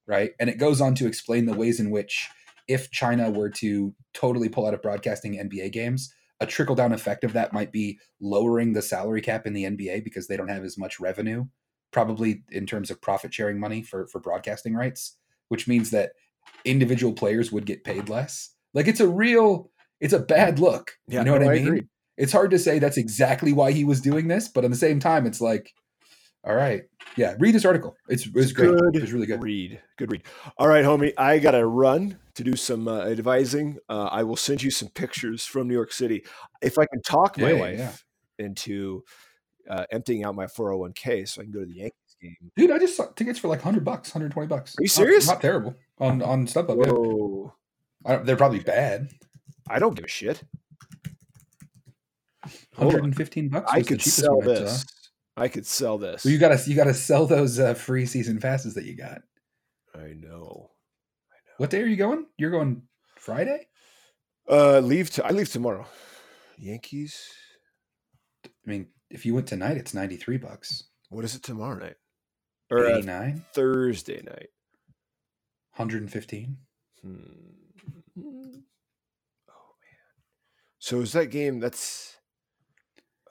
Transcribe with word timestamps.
right? 0.07 0.31
And 0.39 0.49
it 0.49 0.59
goes 0.59 0.81
on 0.81 0.93
to 0.95 1.07
explain 1.07 1.45
the 1.45 1.55
ways 1.55 1.79
in 1.79 1.89
which 1.89 2.29
if 2.67 2.91
China 2.91 3.31
were 3.31 3.49
to 3.49 3.95
totally 4.13 4.49
pull 4.49 4.67
out 4.67 4.75
of 4.75 4.83
broadcasting 4.83 5.33
NBA 5.33 5.71
games, 5.71 6.13
a 6.39 6.45
trickle 6.45 6.75
down 6.75 6.93
effect 6.93 7.23
of 7.23 7.33
that 7.33 7.51
might 7.51 7.71
be 7.71 7.99
lowering 8.21 8.73
the 8.73 8.81
salary 8.81 9.21
cap 9.21 9.45
in 9.45 9.53
the 9.53 9.65
NBA 9.65 10.03
because 10.03 10.27
they 10.27 10.37
don't 10.37 10.47
have 10.47 10.63
as 10.63 10.77
much 10.77 10.99
revenue, 10.99 11.45
probably 11.91 12.43
in 12.49 12.65
terms 12.65 12.91
of 12.91 13.01
profit 13.01 13.33
sharing 13.33 13.59
money 13.59 13.81
for 13.81 14.07
for 14.07 14.19
broadcasting 14.19 14.75
rights, 14.75 15.17
which 15.47 15.67
means 15.67 15.91
that 15.91 16.11
individual 16.65 17.13
players 17.13 17.51
would 17.51 17.65
get 17.65 17.83
paid 17.83 18.09
less. 18.09 18.53
Like 18.73 18.87
it's 18.87 18.99
a 18.99 19.07
real, 19.07 19.71
it's 19.99 20.13
a 20.13 20.19
bad 20.19 20.59
look. 20.59 20.91
Yeah, 21.07 21.19
you 21.19 21.25
know 21.25 21.33
what 21.33 21.41
no, 21.41 21.49
I 21.49 21.53
I 21.53 21.59
mean? 21.59 21.89
It's 22.17 22.31
hard 22.31 22.51
to 22.51 22.59
say 22.59 22.79
that's 22.79 22.97
exactly 22.97 23.53
why 23.53 23.71
he 23.71 23.85
was 23.85 24.01
doing 24.01 24.27
this, 24.27 24.47
but 24.47 24.65
at 24.65 24.69
the 24.69 24.77
same 24.77 24.99
time, 24.99 25.25
it's 25.25 25.39
like, 25.39 25.73
all 26.43 26.55
right, 26.55 26.83
yeah, 27.15 27.35
read 27.39 27.55
this 27.55 27.65
article. 27.65 27.95
It's 28.07 28.25
it's, 28.25 28.35
It's 28.35 28.51
great. 28.51 28.71
good 28.71 28.95
It's 28.97 29.11
really 29.11 29.25
good. 29.25 29.41
Read. 29.41 29.81
Good 29.97 30.11
read. 30.11 30.23
All 30.57 30.67
right, 30.67 30.85
homie. 30.85 31.13
I 31.17 31.39
got 31.39 31.51
to 31.51 31.65
run 31.65 32.17
to 32.35 32.43
do 32.43 32.55
some 32.55 32.87
uh, 32.87 33.01
advising. 33.05 33.77
Uh, 33.89 34.05
I 34.11 34.23
will 34.23 34.35
send 34.35 34.63
you 34.63 34.71
some 34.71 34.89
pictures 34.89 35.45
from 35.45 35.67
New 35.67 35.73
York 35.73 35.91
City. 35.91 36.23
If 36.61 36.77
I 36.77 36.85
can 36.85 37.01
talk 37.01 37.37
my 37.37 37.49
Yeah, 37.49 37.55
yeah, 37.55 37.59
wife 37.59 38.05
into 38.37 39.03
uh, 39.69 39.85
emptying 39.91 40.23
out 40.23 40.35
my 40.35 40.45
401k 40.45 41.27
so 41.27 41.41
I 41.41 41.45
can 41.45 41.53
go 41.53 41.59
to 41.59 41.65
the 41.65 41.75
Yankees 41.75 42.15
game. 42.21 42.51
Dude, 42.55 42.71
I 42.71 42.79
just 42.79 42.97
saw 42.97 43.05
tickets 43.07 43.39
for 43.39 43.47
like 43.47 43.61
hundred 43.61 43.85
bucks, 43.85 44.11
hundred 44.11 44.31
twenty 44.31 44.47
bucks. 44.47 44.75
Are 44.77 44.81
you 44.81 44.87
serious? 44.87 45.27
Not, 45.27 45.41
terrible 45.41 45.75
on 45.99 46.21
on 46.21 46.47
StubHub. 46.47 46.85
Yeah. 46.85 46.91
Whoa. 46.91 47.53
I 48.05 48.15
they're 48.17 48.35
probably 48.35 48.59
bad. 48.59 49.09
I 49.69 49.79
don't 49.79 49.95
give 49.95 50.05
a 50.05 50.09
shit. 50.09 50.43
115 52.75 53.49
bucks. 53.49 53.71
I 53.71 53.83
could 53.83 54.01
sell 54.01 54.41
I 54.41 54.45
this. 54.45 54.85
I 55.37 55.47
could 55.47 55.65
sell 55.65 55.97
this. 55.97 56.25
Well, 56.25 56.31
you 56.31 56.39
gotta 56.39 56.59
you 56.65 56.75
gotta 56.75 56.93
sell 56.93 57.25
those 57.25 57.59
uh, 57.59 57.73
free 57.73 58.05
season 58.05 58.39
passes 58.39 58.73
that 58.75 58.85
you 58.85 58.95
got. 58.95 59.21
I 59.95 60.13
know. 60.13 60.71
What 61.57 61.69
day 61.69 61.81
are 61.81 61.87
you 61.87 61.97
going? 61.97 62.25
You're 62.37 62.51
going 62.51 62.83
Friday. 63.15 63.67
Uh, 64.49 64.79
leave. 64.79 65.09
To, 65.11 65.25
I 65.25 65.31
leave 65.31 65.49
tomorrow. 65.49 65.85
Yankees. 66.57 67.21
I 68.45 68.49
mean, 68.65 68.87
if 69.09 69.25
you 69.25 69.33
went 69.33 69.47
tonight, 69.47 69.77
it's 69.77 69.93
93 69.93 70.37
bucks. 70.37 70.83
What 71.09 71.25
is 71.25 71.35
it 71.35 71.43
tomorrow 71.43 71.77
night? 71.79 71.95
Or 72.69 72.85
uh, 72.85 72.97
89, 72.97 73.45
Thursday 73.53 74.21
night. 74.21 74.49
115. 75.75 76.57
Hmm. 77.01 77.07
Oh 78.17 78.21
man. 78.21 78.61
So 80.79 81.01
is 81.01 81.13
that 81.13 81.31
game? 81.31 81.59
That's. 81.59 82.17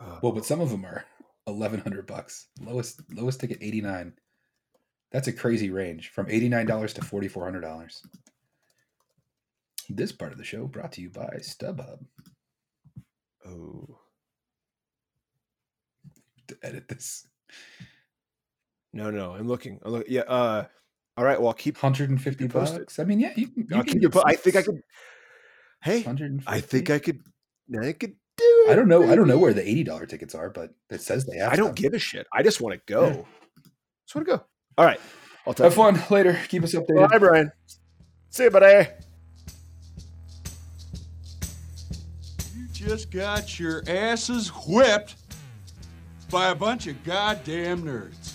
Uh, 0.00 0.18
Well, 0.22 0.32
but 0.32 0.44
some 0.44 0.60
of 0.60 0.70
them 0.70 0.84
are 0.84 1.04
1100 1.44 2.06
bucks. 2.06 2.48
Lowest 2.60 3.02
lowest 3.12 3.40
ticket 3.40 3.58
89. 3.60 4.14
That's 5.12 5.28
a 5.28 5.32
crazy 5.32 5.70
range 5.70 6.10
from 6.10 6.26
$89 6.26 6.94
to 6.94 7.00
$4400. 7.00 8.00
This 9.88 10.12
part 10.12 10.32
of 10.32 10.38
the 10.38 10.44
show 10.44 10.66
brought 10.66 10.92
to 10.92 11.00
you 11.00 11.08
by 11.10 11.38
StubHub. 11.40 12.04
oh 13.46 13.98
To 16.48 16.56
edit 16.62 16.88
this. 16.88 17.26
no, 18.92 19.10
no. 19.10 19.32
I'm 19.32 19.46
looking. 19.46 19.78
I'm 19.84 19.92
looking. 19.92 20.12
Yeah. 20.12 20.22
Uh. 20.22 20.64
All 21.16 21.24
right. 21.24 21.38
Well, 21.38 21.48
I'll 21.48 21.54
keep. 21.54 21.76
150 21.76 22.44
You 22.44 22.48
posted. 22.50 22.78
bucks. 22.80 22.98
I 22.98 23.04
mean, 23.04 23.20
yeah, 23.20 23.32
you 23.36 23.48
can. 23.48 23.66
You 23.70 23.76
I'll 23.76 23.84
can 23.84 24.00
keep 24.00 24.14
you. 24.14 24.22
I 24.24 24.34
think 24.34 24.56
I 24.56 24.62
could. 24.62 24.80
Hey, 25.82 25.98
150. 26.02 26.44
I 26.50 26.60
think 26.60 26.90
I 26.90 26.98
could. 26.98 27.20
I 27.80 27.92
could 27.92 28.14
do 28.36 28.64
it. 28.66 28.70
I 28.70 28.74
don't 28.74 28.88
know. 28.88 29.10
I 29.10 29.14
don't 29.14 29.28
know 29.28 29.38
where 29.38 29.52
the 29.52 29.66
eighty 29.68 29.84
dollar 29.84 30.06
tickets 30.06 30.34
are, 30.34 30.48
but 30.50 30.70
it 30.90 31.00
says 31.02 31.26
they 31.26 31.36
have. 31.38 31.52
I 31.52 31.56
don't 31.56 31.68
some. 31.68 31.74
give 31.74 31.94
a 31.94 31.98
shit. 31.98 32.26
I 32.32 32.42
just 32.42 32.60
want 32.60 32.74
to 32.74 32.80
go. 32.92 33.06
Yeah. 33.08 33.22
Just 34.06 34.14
want 34.14 34.26
to 34.26 34.36
go. 34.38 34.44
All 34.78 34.84
right. 34.86 35.00
I'll 35.46 35.52
talk 35.54 35.64
Have 35.64 35.74
to 35.74 35.80
you. 35.80 35.92
fun 35.98 36.10
later. 36.10 36.38
Keep 36.48 36.64
us 36.64 36.72
updated. 36.74 37.10
Bye, 37.10 37.18
Brian. 37.18 37.52
See 38.30 38.44
you, 38.44 38.50
buddy. 38.50 38.88
You 42.56 42.66
just 42.72 43.10
got 43.10 43.58
your 43.58 43.82
asses 43.88 44.48
whipped 44.66 45.16
by 46.30 46.50
a 46.50 46.54
bunch 46.54 46.86
of 46.86 47.02
goddamn 47.04 47.82
nerds. 47.82 48.27